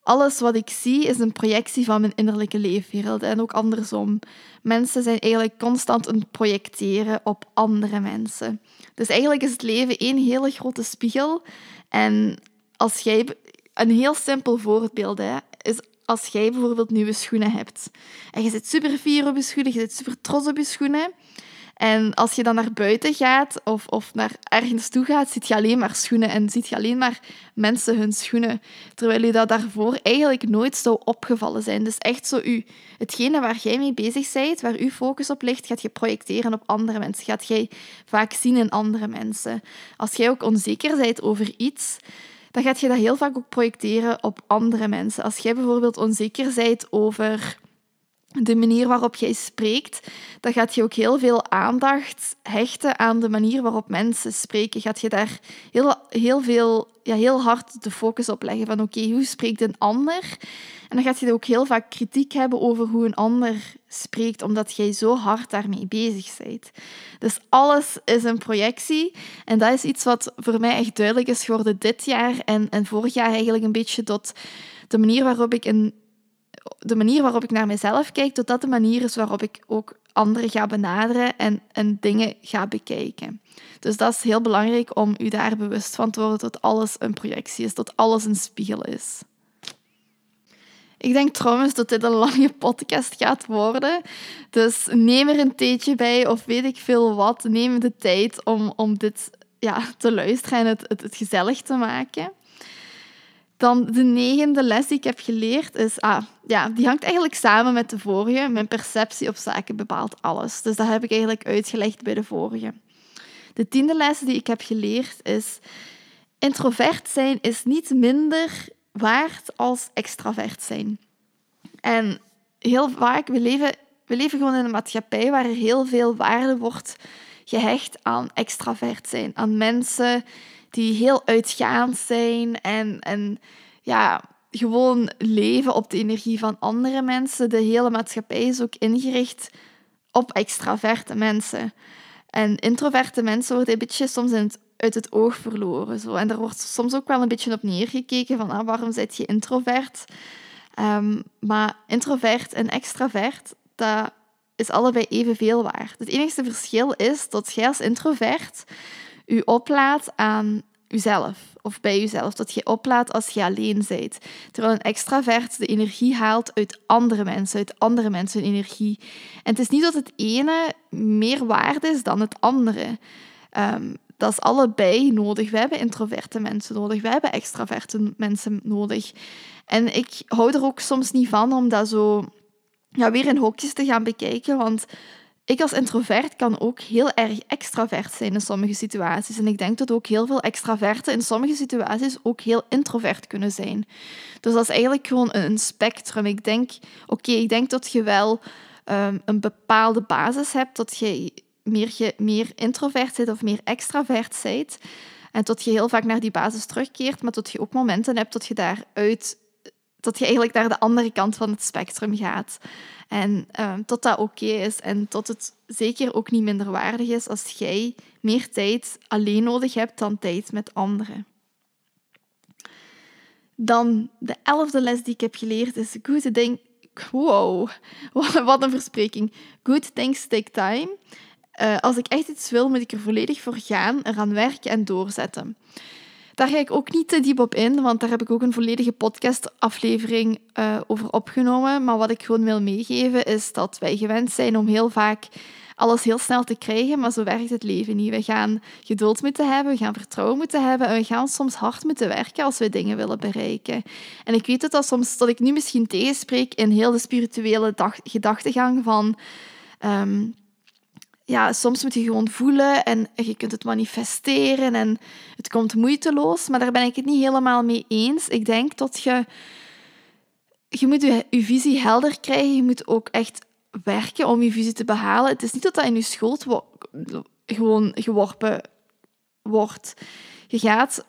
[0.04, 3.24] Alles wat ik zie is een projectie van mijn innerlijke leefwereld.
[3.24, 4.20] En ook andersom.
[4.62, 8.62] Mensen zijn eigenlijk constant een projecteren op andere mensen.
[8.94, 11.44] Dus eigenlijk is het leven één hele grote spiegel.
[11.90, 12.38] En
[12.78, 13.28] als jij...
[13.74, 17.90] Een heel simpel voorbeeld hè, is als jij bijvoorbeeld nieuwe schoenen hebt.
[18.32, 21.12] En je zit super fier op je schoenen, je zit super trots op je schoenen.
[21.78, 25.56] En als je dan naar buiten gaat of, of naar ergens toe gaat, ziet je
[25.56, 27.20] alleen maar schoenen en ziet je alleen maar
[27.54, 28.62] mensen hun schoenen.
[28.96, 31.84] Terwijl je dat daarvoor eigenlijk nooit zou opgevallen zijn.
[31.84, 32.66] Dus echt zo u,
[32.98, 36.64] hetgene waar jij mee bezig bent, waar uw focus op ligt, gaat je projecteren op
[36.66, 37.26] andere mensen.
[37.26, 37.70] Gaat jij
[38.06, 39.62] vaak zien in andere mensen.
[39.98, 41.98] Als jij ook onzeker bent over iets,
[42.52, 45.24] dan gaat je dat heel vaak ook projecteren op andere mensen.
[45.24, 47.58] Als jij bijvoorbeeld onzeker bent over
[48.42, 50.08] de manier waarop jij spreekt,
[50.40, 54.82] dan gaat je ook heel veel aandacht hechten aan de manier waarop mensen spreken.
[54.82, 55.40] Gaat je daar
[55.72, 59.76] heel, heel, veel, ja, heel hard de focus op leggen van oké, hoe spreekt een
[59.78, 60.38] ander?
[60.90, 64.76] En dan gaat je ook heel vaak kritiek hebben over hoe een ander spreekt, omdat
[64.76, 66.72] jij zo hard daarmee bezig bent.
[67.20, 69.12] Dus alles is een projectie.
[69.46, 72.86] En dat is iets wat voor mij echt duidelijk is geworden dit jaar en, en
[72.86, 74.32] vorig jaar eigenlijk een beetje tot
[74.88, 75.94] de manier waarop ik een
[76.80, 80.00] de manier waarop ik naar mezelf kijk, dat dat de manier is waarop ik ook
[80.14, 83.42] anderen ga benaderen en, en dingen ga bekijken.
[83.80, 87.14] Dus dat is heel belangrijk om u daar bewust van te worden dat alles een
[87.14, 89.22] projectie is, dat alles een spiegel is.
[90.98, 94.02] Ik denk trouwens dat dit een lange podcast gaat worden.
[94.50, 97.44] Dus neem er een theetje bij of weet ik veel wat.
[97.44, 101.74] Neem de tijd om, om dit ja, te luisteren en het, het, het gezellig te
[101.74, 102.32] maken.
[103.58, 107.74] Dan de negende les die ik heb geleerd is, ah, ja, die hangt eigenlijk samen
[107.74, 108.50] met de vorige.
[108.50, 110.62] Mijn perceptie op zaken bepaalt alles.
[110.62, 112.74] Dus dat heb ik eigenlijk uitgelegd bij de vorige.
[113.54, 115.60] De tiende les die ik heb geleerd is,
[116.40, 121.00] introvert zijn is niet minder waard als extravert zijn.
[121.80, 122.20] En
[122.60, 126.58] heel vaak, we leven, we leven gewoon in een maatschappij waar er heel veel waarde
[126.58, 126.96] wordt
[127.46, 130.24] gehecht aan extravert zijn, aan mensen
[130.70, 133.40] die heel uitgaand zijn en, en
[133.82, 137.50] ja, gewoon leven op de energie van andere mensen.
[137.50, 139.50] De hele maatschappij is ook ingericht
[140.12, 141.74] op extraverte mensen.
[142.30, 144.32] En introverte mensen worden een beetje soms
[144.78, 146.00] uit het oog verloren.
[146.00, 146.16] Zo.
[146.16, 149.26] En er wordt soms ook wel een beetje op neergekeken van ah, waarom zit je
[149.26, 150.06] introvert?
[150.80, 154.12] Um, maar introvert en extravert, dat
[154.56, 155.96] is allebei evenveel waard.
[155.98, 158.64] Het enige verschil is dat jij als introvert
[159.28, 162.34] u oplaat aan uzelf of bij jezelf.
[162.34, 164.18] Dat je oplaat als je alleen bent.
[164.52, 169.00] Terwijl een extravert de energie haalt uit andere mensen, uit andere mensen energie.
[169.44, 172.98] En het is niet dat het ene meer waard is dan het andere.
[173.58, 175.52] Um, dat is allebei nodig.
[175.52, 177.02] We hebben introverte mensen nodig.
[177.02, 179.12] We hebben extraverte mensen nodig.
[179.66, 182.26] En ik hou er ook soms niet van om dat zo
[182.90, 184.58] ja, weer in hokjes te gaan bekijken.
[184.58, 184.86] Want
[185.48, 189.38] ik als introvert kan ook heel erg extravert zijn in sommige situaties.
[189.38, 193.52] En ik denk dat ook heel veel extraverten in sommige situaties ook heel introvert kunnen
[193.52, 193.86] zijn.
[194.40, 196.26] Dus dat is eigenlijk gewoon een spectrum.
[196.26, 196.72] Ik denk,
[197.06, 198.40] oké, ik denk dat je wel
[198.86, 201.32] um, een bepaalde basis hebt, dat je
[201.64, 204.78] meer, je meer introvert bent of meer extravert bent.
[205.32, 208.34] En dat je heel vaak naar die basis terugkeert, maar dat je ook momenten hebt
[208.34, 209.38] dat je daaruit
[210.00, 212.58] dat je eigenlijk naar de andere kant van het spectrum gaat.
[213.08, 217.28] En uh, tot dat oké is en tot het zeker ook niet minder waardig is
[217.28, 221.26] als jij meer tijd alleen nodig hebt dan tijd met anderen.
[223.56, 226.60] Dan de elfde les die ik heb geleerd is good things...
[227.12, 227.70] Wow,
[228.46, 229.34] wat een verspreking.
[229.64, 230.98] Good things take time.
[231.62, 234.86] Uh, als ik echt iets wil, moet ik er volledig voor gaan, eraan werken en
[234.86, 235.58] doorzetten.
[236.38, 238.54] Daar ga ik ook niet te diep op in, want daar heb ik ook een
[238.54, 241.84] volledige podcastaflevering uh, over opgenomen.
[241.84, 245.28] Maar wat ik gewoon wil meegeven is dat wij gewend zijn om heel vaak
[245.76, 248.10] alles heel snel te krijgen, maar zo werkt het leven niet.
[248.10, 251.84] We gaan geduld moeten hebben, we gaan vertrouwen moeten hebben en we gaan soms hard
[251.84, 253.84] moeten werken als we dingen willen bereiken.
[254.24, 257.74] En ik weet het dat soms dat ik nu misschien tegenspreek in heel de spirituele
[258.04, 259.18] gedachtegang van
[259.80, 260.26] ehm,
[261.28, 264.98] ja, soms moet je gewoon voelen en je kunt het manifesteren en
[265.36, 268.28] het komt moeiteloos, maar daar ben ik het niet helemaal mee eens.
[268.28, 269.26] Ik denk dat je,
[270.70, 273.46] je moet je, je visie helder krijgen, je moet ook echt
[273.84, 275.32] werken om je visie te behalen.
[275.32, 276.46] Het is niet dat dat in je schoot
[277.46, 278.62] gewoon geworpen
[279.42, 279.94] wordt.
[280.48, 281.06] Je gaat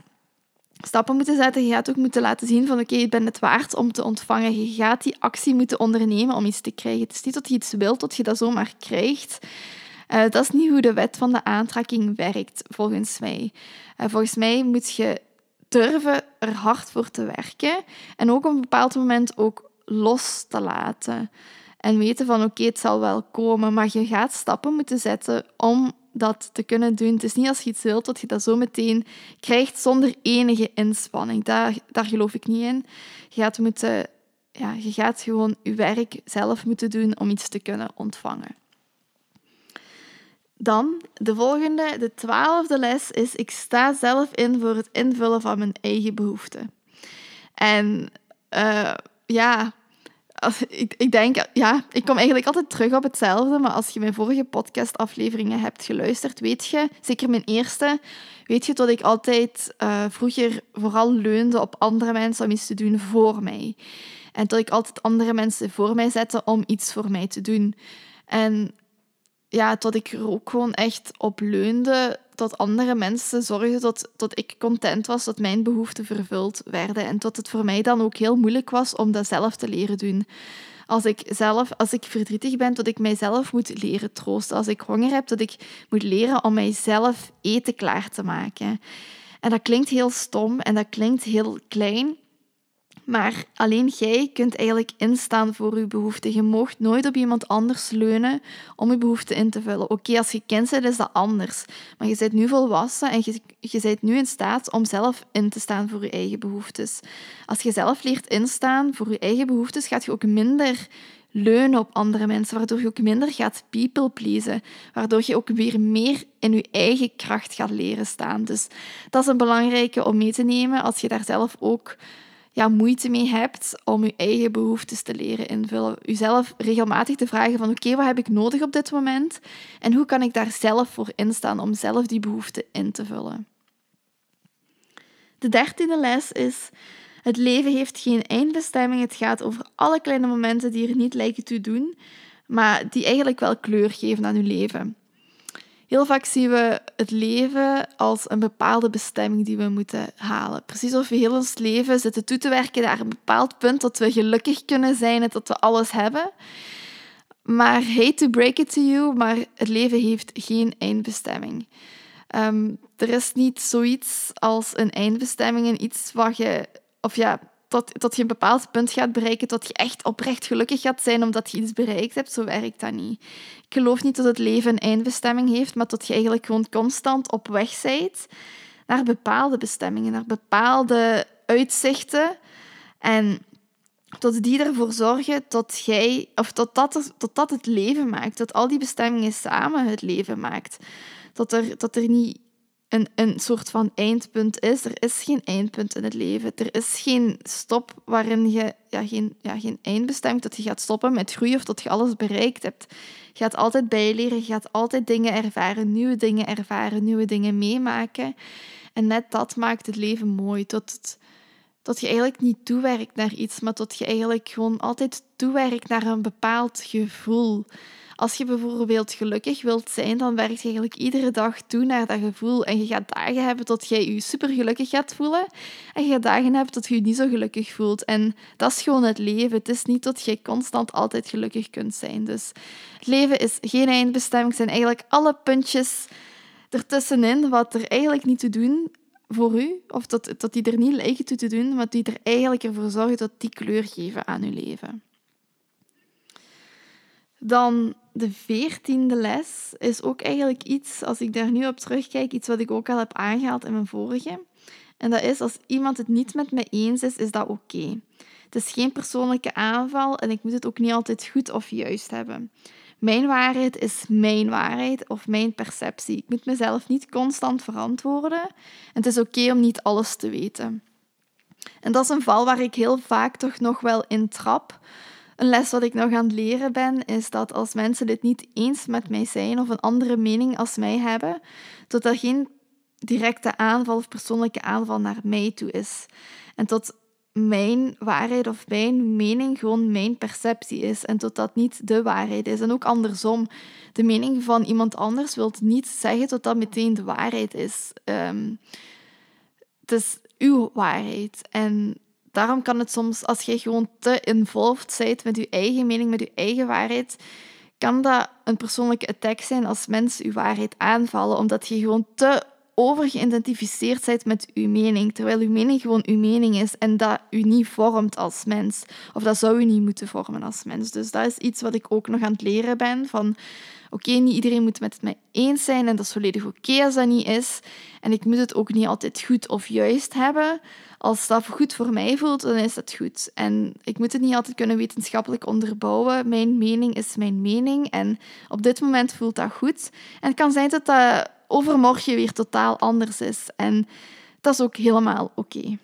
[0.86, 1.66] stappen moeten zetten.
[1.66, 4.66] Je gaat ook moeten laten zien van oké, ik ben het waard om te ontvangen.
[4.66, 7.02] Je gaat die actie moeten ondernemen om iets te krijgen.
[7.02, 9.38] Het is niet dat je iets wilt, dat je dat zomaar krijgt.
[10.14, 13.52] Uh, dat is niet hoe de wet van de aantrekking werkt, volgens mij.
[14.00, 15.20] Uh, volgens mij moet je
[15.68, 17.84] durven er hard voor te werken
[18.16, 21.30] en ook op een bepaald moment ook los te laten.
[21.80, 25.92] En weten van oké, het zal wel komen, maar je gaat stappen moeten zetten om
[26.12, 27.12] dat te kunnen doen.
[27.12, 29.06] Het is niet als je iets wilt dat je dat zo meteen
[29.40, 31.44] krijgt zonder enige inspanning.
[31.44, 32.86] Daar, daar geloof ik niet in.
[33.28, 34.06] Je gaat, moeten,
[34.52, 38.56] ja, je gaat gewoon je werk zelf moeten doen om iets te kunnen ontvangen.
[40.58, 45.58] Dan, de volgende, de twaalfde les is, ik sta zelf in voor het invullen van
[45.58, 46.70] mijn eigen behoeften.
[47.54, 48.10] En
[48.56, 48.94] uh,
[49.26, 49.72] ja,
[50.68, 54.14] ik, ik denk, ja, ik kom eigenlijk altijd terug op hetzelfde, maar als je mijn
[54.14, 58.00] vorige podcastafleveringen hebt geluisterd, weet je, zeker mijn eerste,
[58.44, 62.74] weet je dat ik altijd uh, vroeger vooral leunde op andere mensen om iets te
[62.74, 63.76] doen voor mij.
[64.32, 67.74] En dat ik altijd andere mensen voor mij zette om iets voor mij te doen.
[68.26, 68.74] En
[69.48, 74.38] ja, dat ik er ook gewoon echt op leunde dat andere mensen zorgden dat, dat
[74.38, 77.04] ik content was, dat mijn behoeften vervuld werden.
[77.04, 79.98] En dat het voor mij dan ook heel moeilijk was om dat zelf te leren
[79.98, 80.26] doen.
[80.86, 84.56] Als ik zelf, als ik verdrietig ben, dat ik mijzelf moet leren troosten.
[84.56, 88.80] Als ik honger heb, dat ik moet leren om mijzelf eten klaar te maken.
[89.40, 92.16] En dat klinkt heel stom en dat klinkt heel klein.
[93.08, 96.32] Maar alleen jij kunt eigenlijk instaan voor je behoeften.
[96.32, 98.42] Je moogt nooit op iemand anders leunen
[98.76, 99.90] om je behoeften in te vullen.
[99.90, 101.64] Oké, als je kind bent, is dat anders.
[101.98, 105.48] Maar je bent nu volwassen en je, je bent nu in staat om zelf in
[105.48, 107.00] te staan voor je eigen behoeftes.
[107.46, 110.86] Als je zelf leert instaan voor je eigen behoeftes, gaat je ook minder
[111.30, 115.80] leunen op andere mensen, waardoor je ook minder gaat people pleasen, waardoor je ook weer
[115.80, 118.44] meer in je eigen kracht gaat leren staan.
[118.44, 118.66] Dus
[119.10, 121.96] dat is een belangrijke om mee te nemen als je daar zelf ook
[122.58, 125.96] ja, moeite mee hebt om je eigen behoeftes te leren invullen.
[126.02, 129.40] Jezelf regelmatig te vragen van oké, wat heb ik nodig op dit moment?
[129.80, 133.46] En hoe kan ik daar zelf voor instaan om zelf die behoeften in te vullen?
[135.38, 136.68] De dertiende les is,
[137.22, 139.00] het leven heeft geen eindbestemming.
[139.00, 141.98] Het gaat over alle kleine momenten die er niet lijken te doen,
[142.46, 144.96] maar die eigenlijk wel kleur geven aan je leven.
[145.88, 150.64] Heel vaak zien we het leven als een bepaalde bestemming die we moeten halen.
[150.64, 153.98] Precies of we heel ons leven zitten toe te werken naar een bepaald punt dat
[153.98, 156.30] we gelukkig kunnen zijn en dat we alles hebben.
[157.42, 161.68] Maar hate to break it to you, maar het leven heeft geen eindbestemming.
[162.36, 166.68] Um, er is niet zoiets als een eindbestemming en iets wat je,
[167.00, 170.80] of ja, tot, tot je een bepaald punt gaat bereiken, dat je echt oprecht gelukkig
[170.80, 172.32] gaat zijn omdat je iets bereikt hebt.
[172.32, 173.20] Zo werkt dat niet.
[173.68, 177.32] Ik geloof niet dat het leven een eindbestemming heeft, maar dat je eigenlijk gewoon constant
[177.32, 178.26] op weg bent
[178.86, 182.36] naar bepaalde bestemmingen, naar bepaalde uitzichten.
[182.98, 183.38] En
[184.18, 188.52] tot die ervoor zorgen dat jij, of dat dat, dat dat het leven maakt, dat
[188.52, 190.76] al die bestemmingen samen het leven maakt.
[191.32, 192.38] Dat er, dat er niet
[192.88, 194.84] een, een soort van eindpunt is.
[194.84, 196.52] Er is geen eindpunt in het leven.
[196.56, 201.12] Er is geen stop waarin je ja, geen, ja, geen eindbestemming dat je gaat stoppen
[201.12, 202.86] met groeien of dat je alles bereikt hebt.
[203.32, 208.36] Je gaat altijd bijleren, je gaat altijd dingen ervaren, nieuwe dingen ervaren, nieuwe dingen meemaken.
[208.92, 210.66] En net dat maakt het leven mooi.
[210.66, 211.18] Tot, het,
[211.82, 216.06] tot je eigenlijk niet toewerkt naar iets, maar tot je eigenlijk gewoon altijd toewerkt naar
[216.06, 217.64] een bepaald gevoel.
[218.18, 222.18] Als je bijvoorbeeld gelukkig wilt zijn, dan werkt je eigenlijk iedere dag toe naar dat
[222.20, 222.64] gevoel.
[222.64, 225.46] En je gaat dagen hebben tot jij je super gelukkig gaat voelen.
[225.92, 228.04] En je gaat dagen hebben tot je je niet zo gelukkig voelt.
[228.04, 229.58] En dat is gewoon het leven.
[229.58, 232.24] Het is niet dat jij constant altijd gelukkig kunt zijn.
[232.24, 232.52] Dus
[232.98, 234.48] het leven is geen eindbestemming.
[234.48, 236.06] Het zijn eigenlijk alle puntjes
[236.70, 238.90] ertussenin wat er eigenlijk niet te doen
[239.28, 242.16] voor u, of dat, dat die er niet lijken toe te doen, maar die er
[242.22, 245.02] eigenlijk ervoor zorgen dat die kleur geven aan uw leven.
[247.38, 252.48] Dan de veertiende les is ook eigenlijk iets, als ik daar nu op terugkijk, iets
[252.48, 254.40] wat ik ook al heb aangehaald in mijn vorige.
[254.96, 258.00] En dat is, als iemand het niet met mij eens is, is dat oké.
[258.44, 262.10] Het is geen persoonlijke aanval en ik moet het ook niet altijd goed of juist
[262.10, 262.50] hebben.
[262.98, 266.16] Mijn waarheid is mijn waarheid of mijn perceptie.
[266.16, 268.42] Ik moet mezelf niet constant verantwoorden.
[268.42, 270.82] En het is oké om niet alles te weten.
[271.80, 274.78] En dat is een val waar ik heel vaak toch nog wel in trap.
[275.38, 278.48] Een les wat ik nog aan het leren ben, is dat als mensen dit niet
[278.54, 281.40] eens met mij zijn of een andere mening als mij hebben,
[281.88, 282.48] dat er geen
[282.98, 286.06] directe aanval of persoonlijke aanval naar mij toe is.
[286.54, 286.92] En tot
[287.32, 292.48] mijn waarheid of mijn mening gewoon mijn perceptie is en tot dat niet de waarheid
[292.48, 292.60] is.
[292.60, 293.46] En ook andersom,
[293.92, 297.92] de mening van iemand anders wil niet zeggen dat dat meteen de waarheid is.
[298.04, 298.58] Um,
[299.80, 301.48] het is uw waarheid.
[301.50, 301.98] En
[302.38, 306.20] daarom kan het soms, als je gewoon te involved bent met je eigen mening, met
[306.20, 307.16] je eigen waarheid,
[307.78, 312.42] kan dat een persoonlijke attack zijn als mensen je waarheid aanvallen, omdat je gewoon te
[312.80, 317.42] overgeïdentificeerd bent met uw mening, terwijl uw mening gewoon uw mening is en dat u
[317.42, 318.82] niet vormt als mens.
[319.14, 320.90] Of dat zou u niet moeten vormen als mens.
[320.90, 323.36] Dus dat is iets wat ik ook nog aan het leren ben, van
[323.90, 326.94] oké, niet iedereen moet het met mij eens zijn en dat is volledig oké als
[326.94, 327.60] dat niet is.
[328.00, 330.60] En ik moet het ook niet altijd goed of juist hebben.
[330.98, 333.30] Als dat goed voor mij voelt, dan is dat goed.
[333.34, 336.28] En ik moet het niet altijd kunnen wetenschappelijk onderbouwen.
[336.28, 339.90] Mijn mening is mijn mening en op dit moment voelt dat goed.
[340.20, 343.48] En het kan zijn dat dat overmorgen weer totaal anders is.
[343.56, 343.88] En
[344.40, 345.78] dat is ook helemaal oké.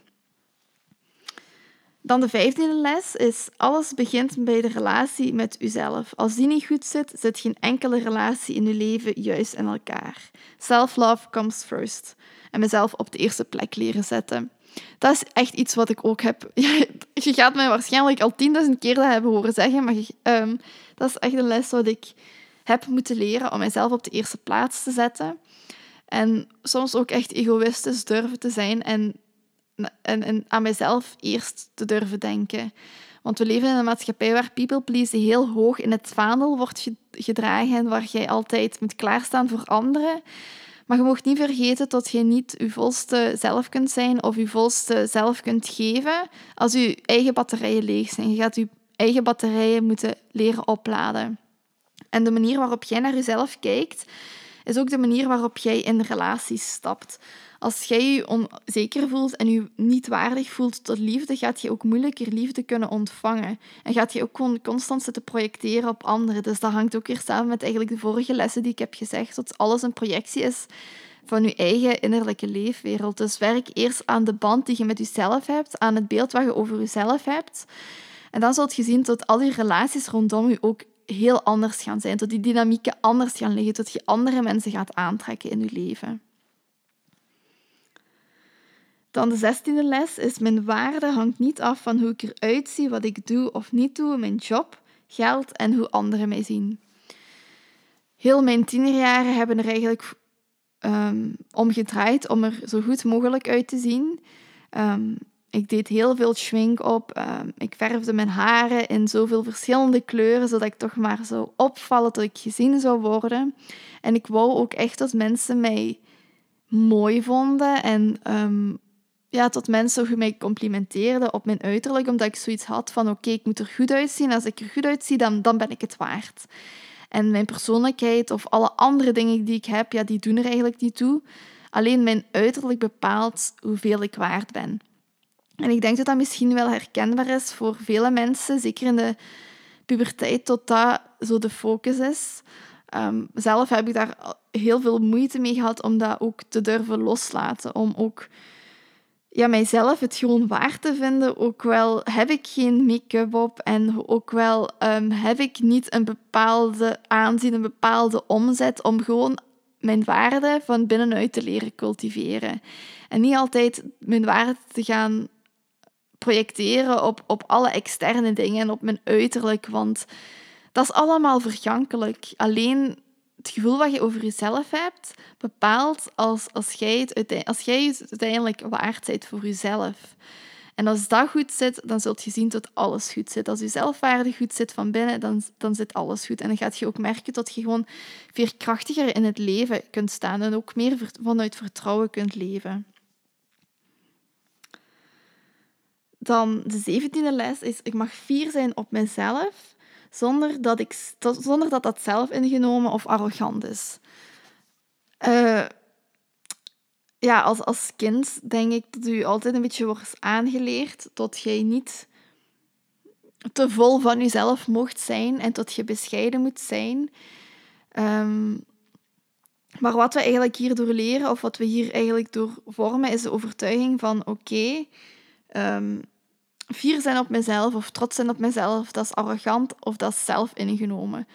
[2.07, 6.13] Dan de vijfde les is: alles begint bij de relatie met uzelf.
[6.15, 10.31] Als die niet goed zit, zit geen enkele relatie in uw leven juist in elkaar.
[10.59, 12.15] Self-love comes first.
[12.51, 14.51] En mezelf op de eerste plek leren zetten.
[14.99, 16.51] Dat is echt iets wat ik ook heb.
[17.15, 20.61] Je gaat mij waarschijnlijk al tienduizend keer dat hebben horen zeggen, maar um,
[20.95, 22.13] dat is echt een les wat ik
[22.65, 25.39] heb moeten leren om mezelf op de eerste plaats te zetten.
[26.15, 29.15] En soms ook echt egoïstisch durven te zijn en,
[30.03, 32.73] en, en aan mezelf eerst te durven denken.
[33.23, 36.89] Want we leven in een maatschappij waar people please heel hoog in het vaandel wordt
[37.11, 40.23] gedragen en waar jij altijd moet klaarstaan voor anderen.
[40.87, 44.49] Maar je mag niet vergeten dat je niet je volste zelf kunt zijn of je
[44.49, 48.31] volste zelf kunt geven als je eigen batterijen leeg zijn.
[48.31, 51.39] Je gaat je eigen batterijen moeten leren opladen.
[52.11, 54.05] En de manier waarop jij naar jezelf kijkt,
[54.65, 57.19] is ook de manier waarop jij in relaties stapt.
[57.59, 61.83] Als jij je onzeker voelt en je niet waardig voelt tot liefde, gaat je ook
[61.83, 63.59] moeilijker liefde kunnen ontvangen.
[63.83, 66.43] En gaat je ook constant zitten projecteren op anderen.
[66.43, 69.37] Dus dat hangt ook weer samen met eigenlijk de vorige lessen die ik heb gezegd,
[69.37, 70.67] dat alles een projectie is
[71.25, 73.17] van je eigen innerlijke leefwereld.
[73.17, 76.45] Dus werk eerst aan de band die je met jezelf hebt, aan het beeld wat
[76.45, 77.65] je over jezelf hebt.
[78.31, 82.01] En dan zult je zien dat al die relaties rondom je ook heel anders gaan
[82.01, 85.73] zijn, tot die dynamieken anders gaan liggen, tot je andere mensen gaat aantrekken in je
[85.73, 86.23] leven.
[89.11, 92.89] Dan de zestiende les is: Mijn waarde hangt niet af van hoe ik eruit zie,
[92.89, 96.81] wat ik doe of niet doe, mijn job, geld en hoe anderen mij zien.
[98.17, 100.15] Heel mijn tienerjaren hebben er eigenlijk
[100.81, 104.21] um, om gedraaid om er zo goed mogelijk uit te zien.
[104.71, 105.19] Um,
[105.55, 107.11] ik deed heel veel schwink op.
[107.13, 112.13] Ehm, ik verfde mijn haren in zoveel verschillende kleuren, zodat ik toch maar zou opvallen,
[112.13, 113.55] dat ik gezien zou worden.
[114.01, 115.99] En ik wou ook echt dat mensen mij
[116.69, 118.79] mooi vonden en um,
[119.29, 123.45] ja, tot mensen mij complimenteerden op mijn uiterlijk, omdat ik zoiets had van oké, ik
[123.45, 124.33] moet er goed uitzien.
[124.33, 126.45] Als ik er goed uitzie, dan, dan ben ik het waard.
[127.09, 130.81] En mijn persoonlijkheid of alle andere dingen die ik heb, ja, die doen er eigenlijk
[130.81, 131.23] niet toe.
[131.71, 134.81] Alleen mijn uiterlijk bepaalt hoeveel ik waard ben.
[135.57, 139.17] En ik denk dat dat misschien wel herkenbaar is voor vele mensen, zeker in de
[139.87, 142.43] puberteit, tot dat zo de focus is.
[142.97, 144.17] Um, zelf heb ik daar
[144.51, 147.75] heel veel moeite mee gehad om dat ook te durven loslaten.
[147.75, 148.29] Om ook
[149.29, 151.37] ja, mijzelf het gewoon waar te vinden.
[151.37, 156.05] Ook wel heb ik geen make-up op en ook wel um, heb ik niet een
[156.05, 159.39] bepaalde aanzien, een bepaalde omzet om gewoon
[159.79, 162.63] mijn waarde van binnenuit te leren cultiveren.
[163.09, 165.29] En niet altijd mijn waarde te gaan
[166.25, 170.05] projecteren op, op alle externe dingen en op mijn uiterlijk, want
[170.73, 172.33] dat is allemaal vergankelijk.
[172.37, 172.99] Alleen
[173.37, 177.69] het gevoel wat je over jezelf hebt, bepaalt als, als, jij het, als
[178.11, 180.17] uiteindelijk waard bent voor jezelf.
[180.75, 183.49] En als dat goed zit, dan zult je zien dat alles goed zit.
[183.49, 186.41] Als je zelfwaarde goed zit van binnen, dan, dan zit alles goed.
[186.41, 187.87] En dan gaat je ook merken dat je gewoon
[188.33, 192.87] veerkrachtiger in het leven kunt staan en ook meer vanuit vertrouwen kunt leven.
[196.25, 199.75] Dan de zeventiende les is, ik mag fier zijn op mezelf,
[200.11, 203.99] zonder dat, ik, zonder dat dat zelf ingenomen of arrogant is.
[205.29, 205.65] Uh,
[207.19, 211.63] ja, als, als kind denk ik dat u altijd een beetje wordt aangeleerd dat jij
[211.63, 212.07] niet
[213.53, 217.11] te vol van jezelf mocht zijn en dat je bescheiden moet zijn.
[217.89, 218.53] Ehm,
[219.79, 223.31] maar wat we eigenlijk hierdoor leren, of wat we hier eigenlijk door vormen, is de
[223.31, 224.85] overtuiging van oké,
[225.57, 226.01] um,
[226.67, 230.25] fier zijn op mezelf of trots zijn op mezelf, dat is arrogant of dat is
[230.25, 231.27] zelf ingenomen.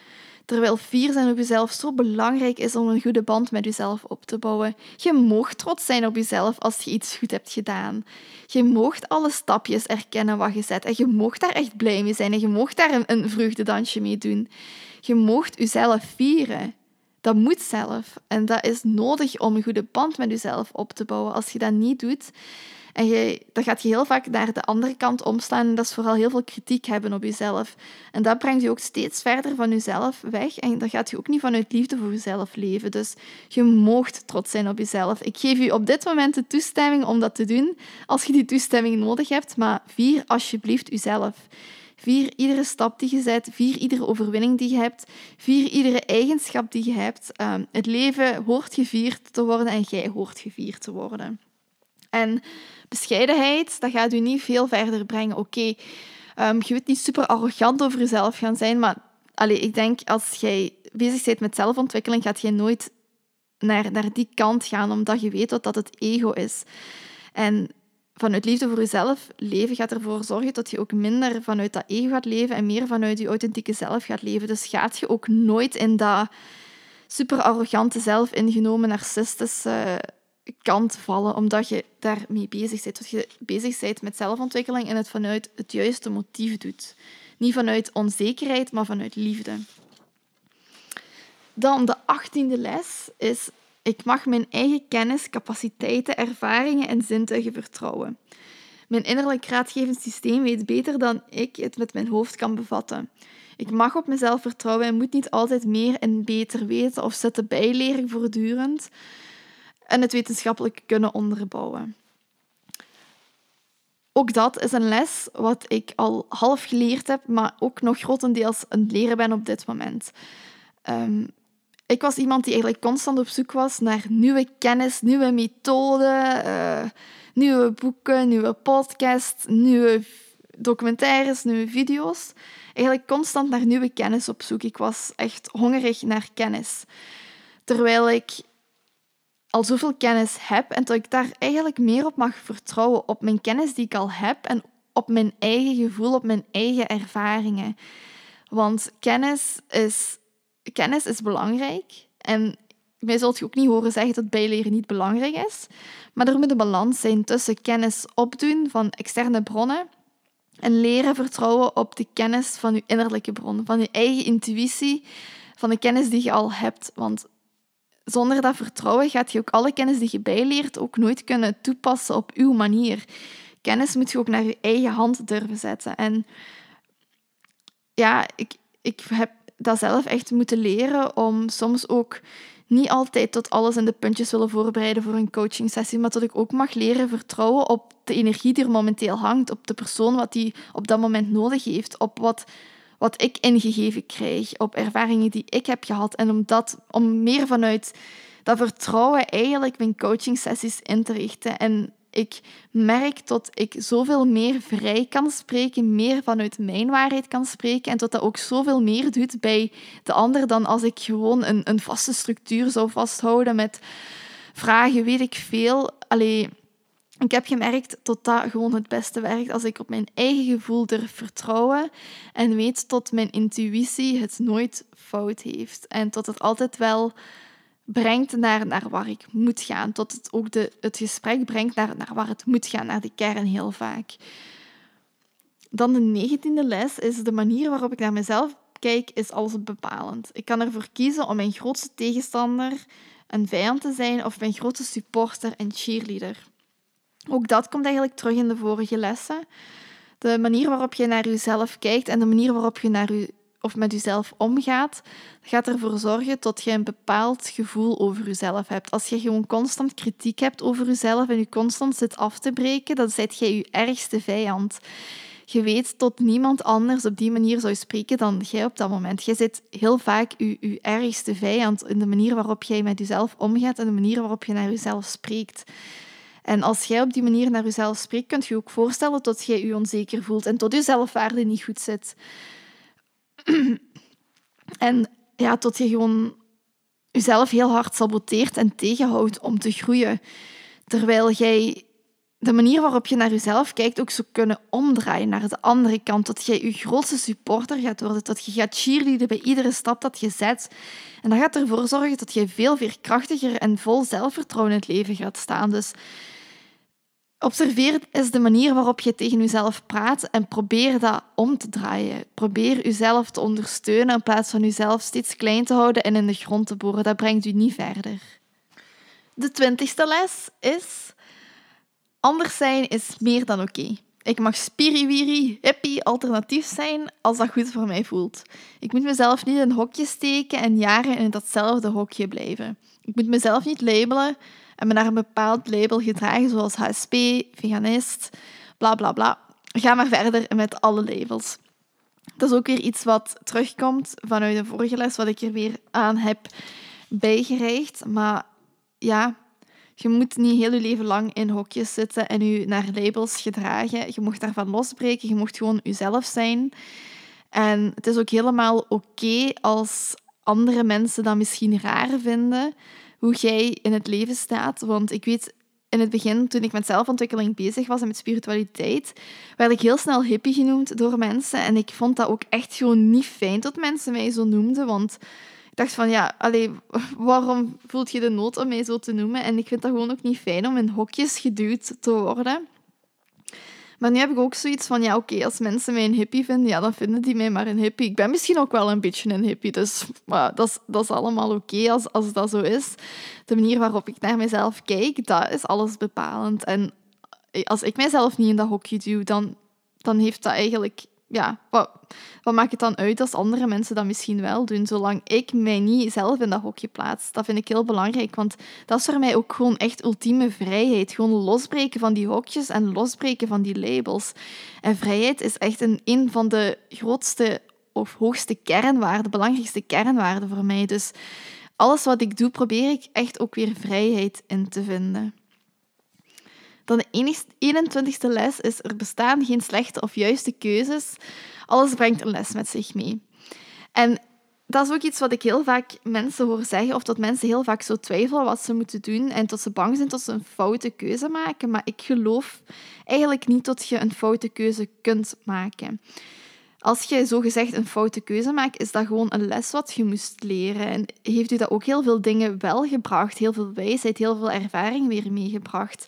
[0.49, 4.25] Terwijl fier zijn op jezelf zo belangrijk is om een goede band met jezelf op
[4.25, 4.75] te bouwen.
[4.95, 8.03] Je moogt trots zijn op jezelf als je iets goed hebt gedaan.
[8.45, 10.85] Je moogt alle stapjes erkennen wat je zet.
[10.85, 12.33] En je moogt daar echt blij mee zijn.
[12.33, 14.49] En je moogt daar een, een vreugdedansje mee doen.
[14.99, 16.73] Je moogt jezelf vieren.
[17.21, 18.13] Dat moet zelf.
[18.27, 21.33] En dat is nodig om een goede band met jezelf op te bouwen.
[21.33, 22.31] Als je dat niet doet,
[22.93, 25.67] en je, dan gaat je heel vaak naar de andere kant omslaan.
[25.67, 27.75] En dat is vooral heel veel kritiek hebben op jezelf.
[28.11, 30.57] En dat brengt je ook steeds verder van jezelf weg.
[30.57, 32.91] En dan gaat je ook niet vanuit liefde voor jezelf leven.
[32.91, 33.13] Dus
[33.47, 35.21] je moogt trots zijn op jezelf.
[35.21, 37.77] Ik geef je op dit moment de toestemming om dat te doen.
[38.05, 39.57] Als je die toestemming nodig hebt.
[39.57, 41.35] Maar vier alsjeblieft jezelf.
[41.95, 45.03] Vier iedere stap die je zet, vier iedere overwinning die je hebt,
[45.37, 47.41] vier iedere eigenschap die je hebt.
[47.41, 51.39] Um, het leven hoort gevierd te worden en jij hoort gevierd te worden.
[52.09, 52.41] En
[52.89, 55.37] bescheidenheid, dat gaat u niet veel verder brengen.
[55.37, 55.73] Oké,
[56.35, 58.95] ehm, je wilt niet super arrogant over jezelf gaan zijn, maar
[59.33, 62.91] allez, ik denk als jij bezig bent met zelfontwikkeling, gaat je nooit
[63.59, 66.63] naar, naar die kant gaan, omdat je weet wat dat het ego is.
[67.33, 67.69] En
[68.13, 72.09] vanuit liefde voor jezelf leven gaat ervoor zorgen dat je ook minder vanuit dat ego
[72.09, 74.47] gaat leven en meer vanuit je authentieke zelf gaat leven.
[74.47, 76.27] Dus gaat je ook nooit in dat
[77.07, 80.01] super arrogante, zelf ingenomen, narcistische
[80.61, 82.97] kant vallen, omdat je daarmee bezig bent.
[82.97, 86.95] Dat je bezig bent met zelfontwikkeling en het vanuit het juiste motief doet.
[87.37, 89.57] Niet vanuit onzekerheid, maar vanuit liefde.
[91.53, 93.49] Dan de achttiende les is,
[93.81, 98.17] ik mag mijn eigen kennis, capaciteiten, ervaringen en zintuigen vertrouwen.
[98.87, 103.09] Mijn innerlijk raadgevend systeem weet beter dan ik het met mijn hoofd kan bevatten.
[103.57, 107.47] Ik mag op mezelf vertrouwen en moet niet altijd meer en beter weten of zitten
[107.47, 108.89] bijleren voortdurend
[109.89, 111.95] en het wetenschappelijk kunnen onderbouwen.
[114.13, 118.63] Ook dat is een les wat ik al half geleerd heb, maar ook nog grotendeels
[118.69, 120.11] aan het leren ben op dit moment.
[120.89, 121.27] Um,
[121.85, 126.83] ik was iemand die eigenlijk constant op zoek was naar nieuwe kennis, nieuwe methoden, uh,
[127.33, 130.01] nieuwe boeken, nieuwe podcasts, nieuwe
[130.57, 132.31] documentaires, nieuwe video's.
[132.73, 134.63] Eigenlijk constant naar nieuwe kennis op zoek.
[134.63, 136.83] Ik was echt hongerig naar kennis.
[137.63, 138.31] Terwijl ik
[139.49, 143.41] al zoveel kennis heb en dat ik daar eigenlijk meer op mag vertrouwen, op mijn
[143.41, 147.77] kennis die ik al heb en op mijn eigen gevoel, op mijn eigen ervaringen.
[148.47, 150.17] Want kennis is,
[150.73, 152.55] kennis is belangrijk en
[152.99, 155.67] mij zult je ook niet horen zeggen dat bijleren niet belangrijk is,
[156.13, 159.87] maar er moet een balans zijn tussen kennis opdoen van externe bronnen
[160.59, 165.03] en leren vertrouwen op de kennis van je innerlijke bron, van je eigen intuïtie,
[165.55, 166.91] van de kennis die je al hebt.
[166.95, 167.25] Want
[168.11, 172.15] zonder dat vertrouwen gaat je ook alle kennis die je bijleert ook nooit kunnen toepassen
[172.15, 173.03] op uw manier.
[173.61, 175.95] Kennis moet je ook naar je eigen hand durven zetten.
[175.95, 176.25] En
[177.93, 182.19] ja, ik, ik heb dat zelf echt moeten leren om soms ook
[182.67, 186.21] niet altijd tot alles in de puntjes willen voorbereiden voor een coaching sessie, maar dat
[186.21, 190.15] ik ook mag leren vertrouwen op de energie die er momenteel hangt, op de persoon
[190.15, 192.43] wat die op dat moment nodig heeft, op wat
[192.99, 196.15] wat ik ingegeven krijg, op ervaringen die ik heb gehad.
[196.15, 197.93] En om, dat, om meer vanuit
[198.43, 201.57] dat vertrouwen eigenlijk mijn coaching sessies in te richten.
[201.57, 202.39] En ik
[202.71, 207.97] merk dat ik zoveel meer vrij kan spreken, meer vanuit mijn waarheid kan spreken en
[207.97, 209.71] dat dat ook zoveel meer doet bij
[210.03, 213.79] de ander dan als ik gewoon een, een vaste structuur zou vasthouden met
[214.53, 215.89] vragen, weet ik veel.
[216.07, 216.49] Allee,
[217.19, 220.85] ik heb gemerkt dat dat gewoon het beste werkt als ik op mijn eigen gevoel
[220.85, 221.89] durf vertrouwen
[222.33, 227.13] en weet dat mijn intuïtie het nooit fout heeft en dat het altijd wel
[227.83, 229.91] brengt naar, naar waar ik moet gaan.
[229.91, 233.11] Tot het ook de, het gesprek brengt naar, naar waar het moet gaan, naar de
[233.15, 234.15] kern heel vaak.
[235.69, 240.29] Dan de negentiende les is de manier waarop ik naar mezelf kijk, is alles bepalend.
[240.33, 242.85] Ik kan ervoor kiezen om mijn grootste tegenstander
[243.27, 246.47] een vijand te zijn of mijn grootste supporter en cheerleader.
[247.29, 249.43] Ook dat komt eigenlijk terug in de vorige lessen.
[250.17, 253.75] De manier waarop je naar jezelf kijkt en de manier waarop je naar je of
[253.75, 255.01] met jezelf omgaat,
[255.41, 258.91] gaat ervoor zorgen dat je een bepaald gevoel over jezelf hebt.
[258.91, 262.95] Als je gewoon constant kritiek hebt over jezelf en je constant zit af te breken,
[262.95, 264.79] dan zet jij je ergste vijand.
[265.45, 269.23] Je weet dat niemand anders op die manier zou spreken dan jij op dat moment.
[269.23, 273.35] Je zit heel vaak je, je ergste vijand in de manier waarop jij met jezelf
[273.37, 275.63] omgaat en de manier waarop je naar jezelf spreekt.
[276.43, 279.65] En als jij op die manier naar jezelf spreekt, kunt je ook voorstellen dat jij
[279.65, 282.15] je onzeker voelt en tot je zelfwaarde niet goed zit.
[284.77, 286.35] en ja, tot je gewoon
[287.11, 290.21] jezelf heel hard saboteert en tegenhoudt om te groeien.
[290.85, 291.83] Terwijl jij
[292.39, 296.25] de manier waarop je naar jezelf kijkt ook zou kunnen omdraaien naar de andere kant.
[296.25, 298.23] Dat jij je grootste supporter gaat worden.
[298.23, 300.67] Dat je gaat cheerleaden bij iedere stap dat je zet.
[301.21, 305.15] En dat gaat ervoor zorgen dat je veel veerkrachtiger en vol zelfvertrouwen in het leven
[305.15, 305.69] gaat staan.
[305.69, 305.91] Dus
[307.41, 312.23] Observeer is de manier waarop je tegen jezelf praat en probeer dat om te draaien.
[312.33, 316.33] Probeer jezelf te ondersteunen in plaats van jezelf steeds klein te houden en in de
[316.33, 317.03] grond te boren.
[317.03, 318.21] Dat brengt u niet verder.
[319.33, 321.13] De twintigste les is:
[322.19, 323.95] anders zijn is meer dan oké.
[324.21, 328.41] Ik mag spiriwiri, hippie, alternatief zijn als dat goed voor mij voelt.
[328.79, 332.77] Ik moet mezelf niet in een hokje steken en jaren in datzelfde hokje blijven.
[333.01, 334.37] Ik moet mezelf niet labelen
[334.75, 337.13] en me naar een bepaald label gedragen, zoals HSP,
[337.53, 338.29] veganist,
[338.77, 339.39] bla bla bla.
[339.63, 341.57] Ga maar verder met alle labels.
[342.37, 345.75] Dat is ook weer iets wat terugkomt vanuit de vorige les, wat ik er weer
[345.91, 346.39] aan heb
[347.07, 348.05] bijgereicht.
[348.05, 348.45] Maar
[348.97, 349.35] ja,
[350.01, 354.05] je moet niet heel je leven lang in hokjes zitten en je naar labels gedragen.
[354.07, 356.71] Je mocht daarvan losbreken, je mocht gewoon jezelf zijn.
[357.49, 362.73] En het is ook helemaal oké als andere mensen dat misschien raar vinden
[363.17, 364.81] hoe jij in het leven staat.
[364.81, 365.53] Want ik weet,
[365.89, 369.13] in het begin, toen ik met zelfontwikkeling bezig was en met spiritualiteit,
[369.57, 371.59] werd ik heel snel hippie genoemd door mensen.
[371.59, 374.85] En ik vond dat ook echt gewoon niet fijn dat mensen mij zo noemden.
[374.85, 375.17] Want
[375.79, 376.71] dacht van, ja, allee,
[377.17, 379.43] waarom voelt je de nood om mij zo te noemen?
[379.43, 382.67] En ik vind dat gewoon ook niet fijn om in hokjes geduwd te worden.
[383.99, 386.67] Maar nu heb ik ook zoiets van, ja oké, als mensen mij een hippie vinden,
[386.67, 388.09] ja, dan vinden die mij maar een hippie.
[388.09, 391.11] Ik ben misschien ook wel een beetje een hippie, dus maar dat, is, dat is
[391.11, 392.95] allemaal oké als, als dat zo is.
[393.45, 396.63] De manier waarop ik naar mezelf kijk, dat is alles bepalend.
[396.63, 396.91] En
[397.63, 399.55] als ik mijzelf niet in dat hokje duw, dan,
[399.97, 401.89] dan heeft dat eigenlijk ja, wat,
[402.43, 406.13] maakt het dan uit als andere mensen dat misschien wel doen, zolang ik mij niet
[406.13, 407.31] zelf in dat hokje plaats?
[407.31, 408.55] Dat vind ik heel belangrijk, want
[408.85, 411.11] dat is voor mij ook gewoon echt ultieme vrijheid.
[411.11, 414.31] Gewoon losbreken van die hokjes en losbreken van die labels.
[414.81, 417.61] En vrijheid is echt een, een van de grootste
[417.93, 420.85] of hoogste kernwaarden, belangrijkste kernwaarden voor mij.
[420.85, 421.11] Dus
[421.75, 425.33] alles wat ik doe, probeer ik echt ook weer vrijheid in te vinden.
[426.89, 431.15] Dan de 21ste les is er bestaan geen slechte of juiste keuzes.
[431.65, 433.21] Alles brengt een les met zich mee.
[433.91, 434.19] En
[434.67, 437.63] dat is ook iets wat ik heel vaak mensen hoor zeggen, of dat mensen heel
[437.63, 440.43] vaak zo twijfelen wat ze moeten doen en tot ze bang zijn dat ze een
[440.53, 441.69] foute keuze maken.
[441.69, 442.61] Maar ik geloof
[443.05, 446.01] eigenlijk niet dat je een foute keuze kunt maken.
[446.79, 450.43] Als je zogezegd een foute keuze maakt, is dat gewoon een les wat je moest
[450.43, 450.87] leren.
[450.87, 454.51] En heeft u dat ook heel veel dingen wel gebracht, heel veel wijsheid, heel veel
[454.51, 456.05] ervaring weer meegebracht.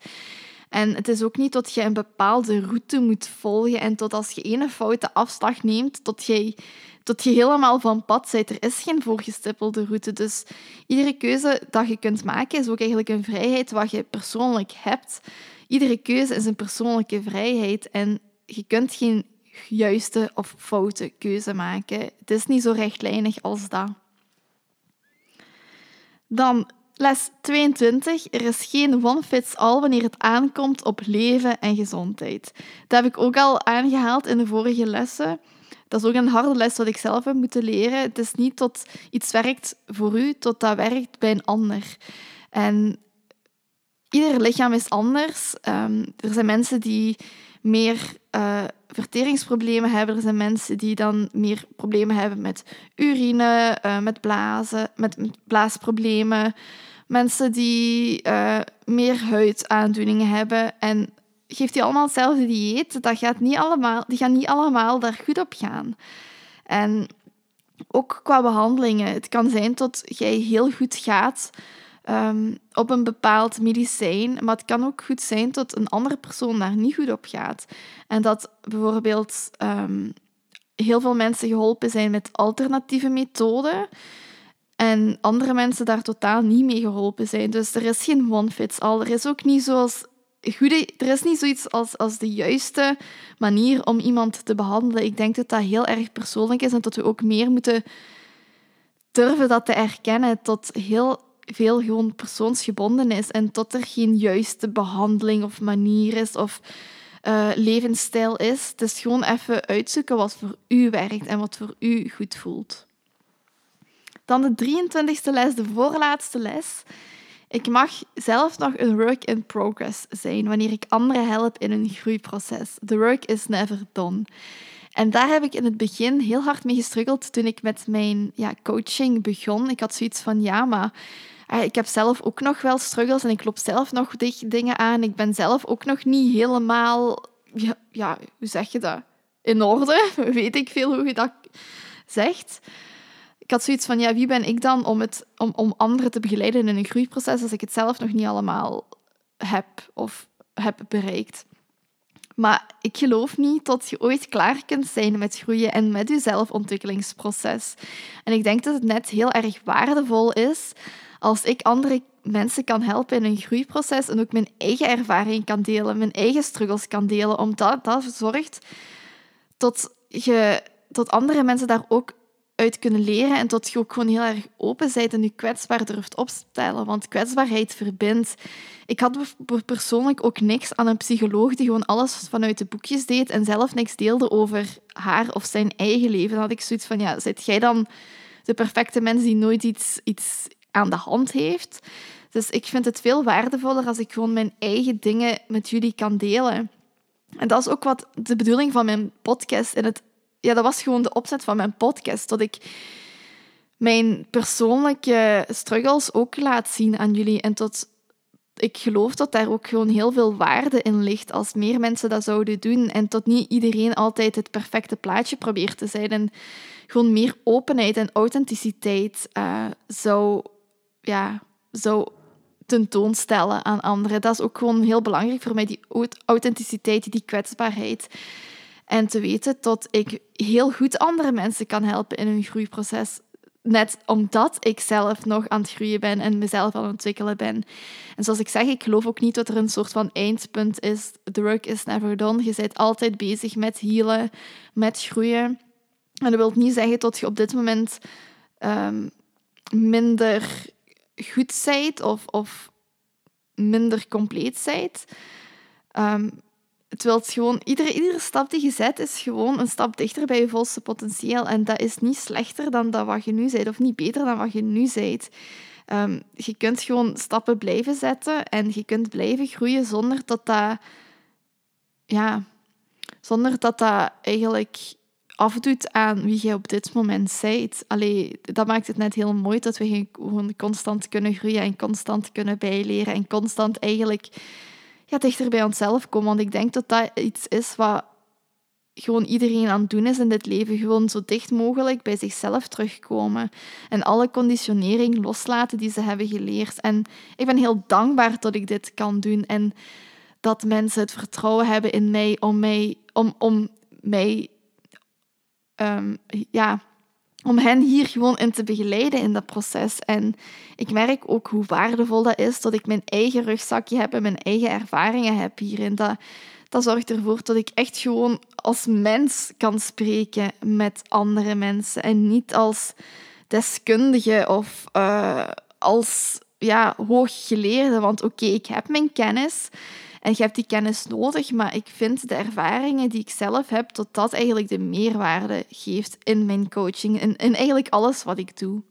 [0.72, 4.32] En het is ook niet dat je een bepaalde route moet volgen en tot als
[4.32, 6.58] je ene foute afslag neemt, tot je,
[7.04, 8.50] tot je helemaal van pad bent.
[8.50, 10.14] Er is geen voorgestippelde route.
[10.14, 10.44] Dus
[10.88, 15.22] iedere keuze dat je kunt maken is ook eigenlijk een vrijheid wat je persoonlijk hebt.
[15.68, 19.26] Iedere keuze is een persoonlijke vrijheid en je kunt geen
[19.68, 22.00] juiste of foute keuze maken.
[22.00, 23.90] Het is niet zo rechtlijnig als dat.
[26.28, 26.72] Dan
[27.02, 28.28] Les 22.
[28.32, 32.52] Er is geen one-fits-all wanneer het aankomt op leven en gezondheid.
[32.88, 35.40] Dat heb ik ook al aangehaald in de vorige lessen.
[35.88, 38.02] Dat is ook een harde les wat ik zelf heb moeten leren.
[38.02, 41.98] Het is niet tot iets werkt voor u, tot dat werkt bij een ander.
[42.50, 42.98] En
[44.10, 45.54] ieder lichaam is anders.
[45.62, 47.16] Ehm, er zijn mensen die
[47.62, 50.16] meer uh, verteringsproblemen hebben.
[50.16, 52.64] Er zijn mensen die dan meer problemen hebben met
[52.96, 56.54] urine, uh, met blazen, met, blaasproblemen.
[57.12, 60.80] Mensen die uh, meer huidaandoeningen hebben.
[60.80, 61.10] En
[61.48, 65.40] geeft die allemaal hetzelfde dieet, dat gaat niet allemaal, die gaan niet allemaal daar goed
[65.40, 65.96] op gaan.
[66.66, 67.08] En
[67.88, 69.14] ook qua behandelingen.
[69.14, 71.50] Het kan zijn dat jij heel goed gaat
[72.10, 76.60] um, op een bepaald medicijn, maar het kan ook goed zijn dat een andere persoon
[76.60, 77.66] daar niet goed op gaat.
[78.08, 80.14] En dat bijvoorbeeld um,
[80.76, 83.90] heel veel mensen geholpen zijn met alternatieve methoden
[84.82, 87.50] en andere mensen daar totaal niet mee geholpen zijn.
[87.50, 89.00] Dus er is geen one fits all.
[89.00, 90.04] Er is ook niet zoals
[90.58, 92.98] goede, er is niet zoiets als, als de juiste
[93.38, 95.04] manier om iemand te behandelen.
[95.04, 97.84] Ik denk dat dat heel erg persoonlijk is en dat we ook meer moeten
[99.12, 100.42] durven dat te erkennen.
[100.42, 106.36] Tot heel veel gewoon persoonsgebonden is en tot er geen juiste behandeling of manier is
[106.36, 106.62] of
[107.28, 108.70] uh, levensstijl is.
[108.72, 112.90] Het is gewoon even uitzoeken wat voor u werkt en wat voor u goed voelt.
[114.32, 116.84] Dan de 23e les, de voorlaatste les.
[117.48, 121.90] Ik mag zelf nog een work in progress zijn wanneer ik anderen help in een
[121.90, 122.70] groeiproces.
[122.86, 124.24] The work is never done.
[124.92, 128.32] En daar heb ik in het begin heel hard mee gestruggeld toen ik met mijn
[128.36, 129.70] ja, coaching begon.
[129.70, 130.94] Ik had zoiets van, ja, maar
[131.48, 134.16] eh, ik heb zelf ook nog wel struggles en ik loop zelf nog
[134.46, 135.04] dingen aan.
[135.04, 139.02] Ik ben zelf ook nog niet helemaal, ja, ja hoe zeg je dat?
[139.42, 141.34] In orde, weet ik veel hoe je dat
[142.06, 142.60] zegt
[143.52, 146.20] ik had zoiets van, ja, wie ben ik dan om, het, om, om anderen te
[146.20, 148.88] begeleiden in een groeiproces als ik het zelf nog niet allemaal
[149.38, 151.46] heb of heb bereikt.
[152.36, 156.20] Maar ik geloof niet dat je ooit klaar kunt zijn met groeien en met je
[156.20, 157.74] zelfontwikkelingsproces.
[158.24, 160.72] En ik denk dat het net heel erg waardevol is
[161.20, 165.62] als ik andere mensen kan helpen in een groeiproces en ook mijn eigen ervaring kan
[165.62, 168.66] delen, mijn eigen struggles kan delen, omdat dat zorgt
[169.58, 172.20] tot, je, tot andere mensen daar ook
[172.62, 175.86] uit kunnen leren en tot je ook gewoon heel erg open bent en je kwetsbaar
[175.86, 176.86] durft opstellen.
[176.86, 178.36] Want kwetsbaarheid verbindt.
[178.86, 179.36] Ik had
[179.66, 183.76] persoonlijk ook niks aan een psycholoog die gewoon alles vanuit de boekjes deed en zelf
[183.76, 186.30] niks deelde over haar of zijn eigen leven.
[186.30, 187.88] Dan had ik zoiets van, ja, zit jij dan
[188.44, 191.80] de perfecte mens die nooit iets, iets aan de hand heeft?
[192.30, 196.18] Dus ik vind het veel waardevoller als ik gewoon mijn eigen dingen met jullie kan
[196.18, 196.72] delen.
[197.38, 200.02] En dat is ook wat de bedoeling van mijn podcast in het
[200.42, 202.30] ja, dat was gewoon de opzet van mijn podcast.
[202.30, 202.58] Dat ik
[203.78, 207.42] mijn persoonlijke struggles ook laat zien aan jullie.
[207.42, 207.90] En tot
[208.56, 212.24] ik geloof dat daar ook gewoon heel veel waarde in ligt als meer mensen dat
[212.24, 212.90] zouden doen.
[212.90, 216.10] En tot niet iedereen altijd het perfecte plaatje probeert te zijn.
[216.10, 216.30] En
[216.88, 220.42] gewoon meer openheid en authenticiteit uh, zou,
[221.02, 222.08] ja, zou
[222.66, 224.22] tentoonstellen aan anderen.
[224.22, 225.80] Dat is ook gewoon heel belangrijk voor mij, die
[226.26, 228.08] authenticiteit, die kwetsbaarheid.
[228.92, 233.20] En te weten dat ik heel goed andere mensen kan helpen in hun groeiproces.
[233.62, 237.64] Net omdat ik zelf nog aan het groeien ben en mezelf aan het ontwikkelen ben.
[238.16, 241.12] En zoals ik zeg, ik geloof ook niet dat er een soort van eindpunt is.
[241.32, 242.44] The work is never done.
[242.44, 244.30] Je bent altijd bezig met healen,
[244.74, 245.60] met groeien.
[246.14, 247.98] En dat wil niet zeggen dat je op dit moment
[248.60, 249.12] um,
[249.74, 250.66] minder
[251.16, 252.72] goed bent of, of
[253.56, 255.06] minder compleet bent.
[256.92, 260.40] Het wilt gewoon, iedere, iedere stap die je zet is gewoon een stap dichter bij
[260.40, 261.48] je volste potentieel.
[261.48, 264.38] En dat is niet slechter dan dat wat je nu bent, of niet beter dan
[264.38, 265.30] wat je nu bent.
[265.94, 270.78] Um, je kunt gewoon stappen blijven zetten en je kunt blijven groeien zonder dat dat,
[272.06, 272.44] ja,
[273.22, 274.78] zonder dat dat eigenlijk
[275.36, 277.84] afdoet aan wie je op dit moment bent.
[277.88, 282.32] Allee, dat maakt het net heel mooi dat we gewoon constant kunnen groeien en constant
[282.32, 284.28] kunnen bijleren en constant eigenlijk
[285.12, 286.28] ja, dichter bij onszelf komen.
[286.28, 288.06] Want ik denk dat dat iets is wat
[288.94, 290.78] gewoon iedereen aan het doen is in dit leven.
[290.78, 293.50] Gewoon zo dicht mogelijk bij zichzelf terugkomen.
[293.90, 296.82] En alle conditionering loslaten die ze hebben geleerd.
[296.82, 297.04] En
[297.36, 299.46] ik ben heel dankbaar dat ik dit kan doen.
[299.46, 299.74] En
[300.40, 304.48] dat mensen het vertrouwen hebben in mij om mij, om, om mij
[305.76, 306.18] um,
[306.52, 306.82] ja,
[307.44, 310.00] om hen hier gewoon in te begeleiden in dat proces.
[310.00, 310.36] En
[310.76, 314.38] ik merk ook hoe waardevol dat is dat ik mijn eigen rugzakje heb en mijn
[314.38, 315.96] eigen ervaringen heb hierin.
[315.96, 316.16] Dat,
[316.70, 322.28] dat zorgt ervoor dat ik echt gewoon als mens kan spreken met andere mensen en
[322.28, 322.94] niet als
[323.48, 328.00] deskundige of uh, als ja, hooggeleerde.
[328.00, 329.70] Want oké, ik heb mijn kennis,
[330.22, 333.94] en je hebt die kennis nodig, maar ik vind de ervaringen die ik zelf heb,
[333.94, 338.58] dat dat eigenlijk de meerwaarde geeft in mijn coaching en in eigenlijk alles wat ik
[338.58, 338.82] doe.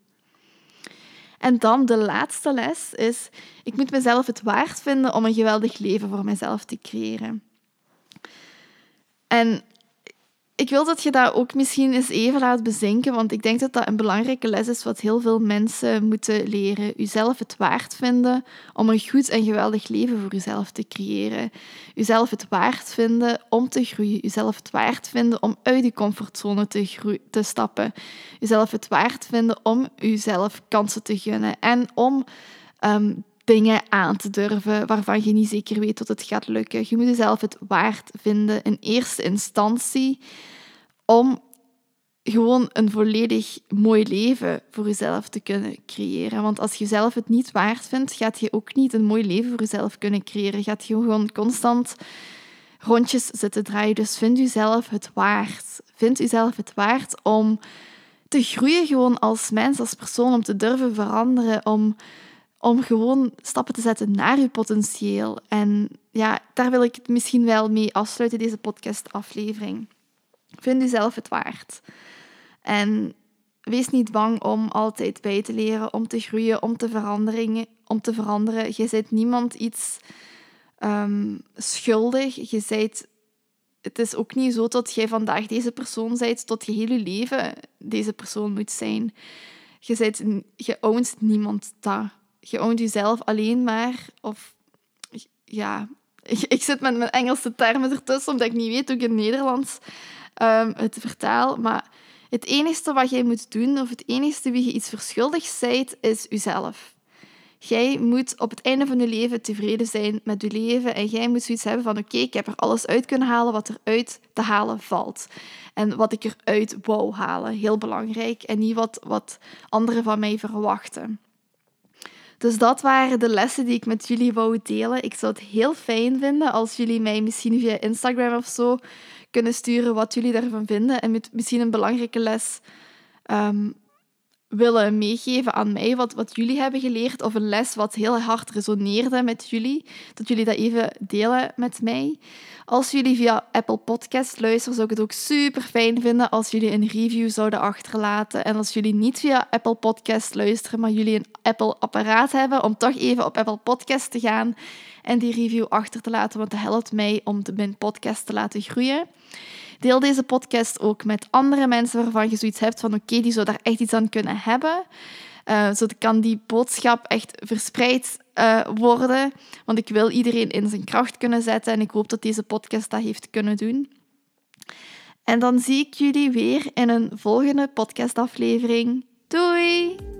[1.38, 3.28] En dan de laatste les is,
[3.64, 7.42] ik moet mezelf het waard vinden om een geweldig leven voor mezelf te creëren.
[9.26, 9.62] En
[10.60, 13.72] ik wil dat je dat ook misschien eens even laat bezinken, want ik denk dat
[13.72, 17.02] dat een belangrijke les is wat heel veel mensen moeten leren.
[17.02, 21.50] Uzelf het waard vinden om een goed en geweldig leven voor uzelf te creëren.
[21.94, 24.26] Uzelf het waard vinden om te groeien.
[24.26, 27.92] Uzelf het waard vinden om uit die comfortzone te, te stappen.
[28.40, 32.24] Uzelf het waard vinden om uzelf kansen te gunnen en om
[32.78, 33.12] ehm,
[33.44, 36.84] dingen aan te durven waarvan je niet zeker weet dat het gaat lukken.
[36.88, 40.18] Je moet jezelf het waard vinden in eerste instantie
[41.10, 41.40] om
[42.22, 46.42] gewoon een volledig mooi leven voor jezelf te kunnen creëren.
[46.42, 49.50] Want als je zelf het niet waard vindt, gaat je ook niet een mooi leven
[49.50, 50.62] voor jezelf kunnen creëren.
[50.62, 51.94] Gaat je gewoon constant
[52.78, 53.94] rondjes zitten draaien.
[53.94, 55.80] Dus vind jezelf het waard.
[55.94, 57.58] Vind jezelf het waard om
[58.28, 61.96] te groeien gewoon als mens, als persoon, om te durven veranderen, om
[62.58, 65.38] om gewoon stappen te zetten naar je potentieel.
[65.48, 69.86] En ja, daar wil ik het misschien wel mee afsluiten, deze podcastaflevering.
[70.58, 71.80] Vind jezelf het waard.
[72.62, 73.14] En
[73.60, 77.66] wees niet bang om altijd bij te leren, om te groeien, om te.
[77.86, 78.72] Om te veranderen.
[78.76, 79.98] Je bent niemand iets
[80.78, 82.50] um, schuldig.
[82.50, 82.90] Je
[83.80, 87.54] het is ook niet zo dat jij vandaag deze persoon bent, tot je hele leven
[87.78, 89.14] deze persoon moet zijn.
[89.80, 90.22] Je, bent,
[90.56, 94.06] je ownt niemand daar je oont jezelf alleen maar.
[94.20, 94.54] Of
[95.44, 95.88] ja,
[96.22, 99.14] ik, ik zit met mijn Engelse termen ertussen, omdat ik niet weet hoe ik in
[99.14, 99.78] Nederlands
[100.42, 101.56] um, het vertaal.
[101.56, 101.88] Maar
[102.30, 106.26] het enige wat jij moet doen, of het enige wie je iets verschuldigd zijt, is
[106.28, 106.94] jezelf.
[107.58, 111.28] Jij moet op het einde van je leven tevreden zijn met je leven en jij
[111.28, 114.42] moet zoiets hebben van oké, ik heb er alles uit kunnen halen wat eruit te
[114.42, 115.26] halen valt.
[115.74, 118.42] En wat ik eruit wou halen, heel belangrijk.
[118.42, 119.38] En niet wat, wat
[119.68, 121.20] anderen van mij verwachten.
[122.38, 125.02] Dus dat waren de lessen die ik met jullie wou delen.
[125.02, 128.78] Ik zou het heel fijn vinden als jullie mij misschien via Instagram of zo
[129.30, 131.00] kunnen sturen wat jullie daarvan vinden.
[131.00, 132.60] En misschien een belangrijke les
[133.30, 133.74] um,
[134.50, 138.50] willen meegeven aan mij, wat, wat jullie hebben geleerd, of een les wat heel hard
[138.50, 142.18] resoneerde met jullie, dat jullie dat even delen met mij.
[142.64, 146.70] Als jullie via Apple Podcast luisteren, zou ik het ook super fijn vinden als jullie
[146.70, 148.44] een review zouden achterlaten.
[148.44, 152.76] En als jullie niet via Apple Podcast luisteren, maar jullie een Apple apparaat hebben, om
[152.76, 154.54] toch even op Apple Podcast te gaan
[155.02, 158.60] en die review achter te laten, want dat helpt mij om mijn podcast te laten
[158.60, 159.06] groeien.
[159.78, 163.44] Deel deze podcast ook met andere mensen waarvan je zoiets hebt van oké, die zou
[163.44, 164.82] daar echt iets aan kunnen hebben.
[165.44, 169.32] Uh, zodat kan die boodschap echt verspreid uh, worden.
[169.64, 172.90] Want ik wil iedereen in zijn kracht kunnen zetten en ik hoop dat deze podcast
[172.90, 173.90] dat heeft kunnen doen.
[175.24, 179.06] En dan zie ik jullie weer in een volgende podcastaflevering.
[179.28, 180.19] Doei!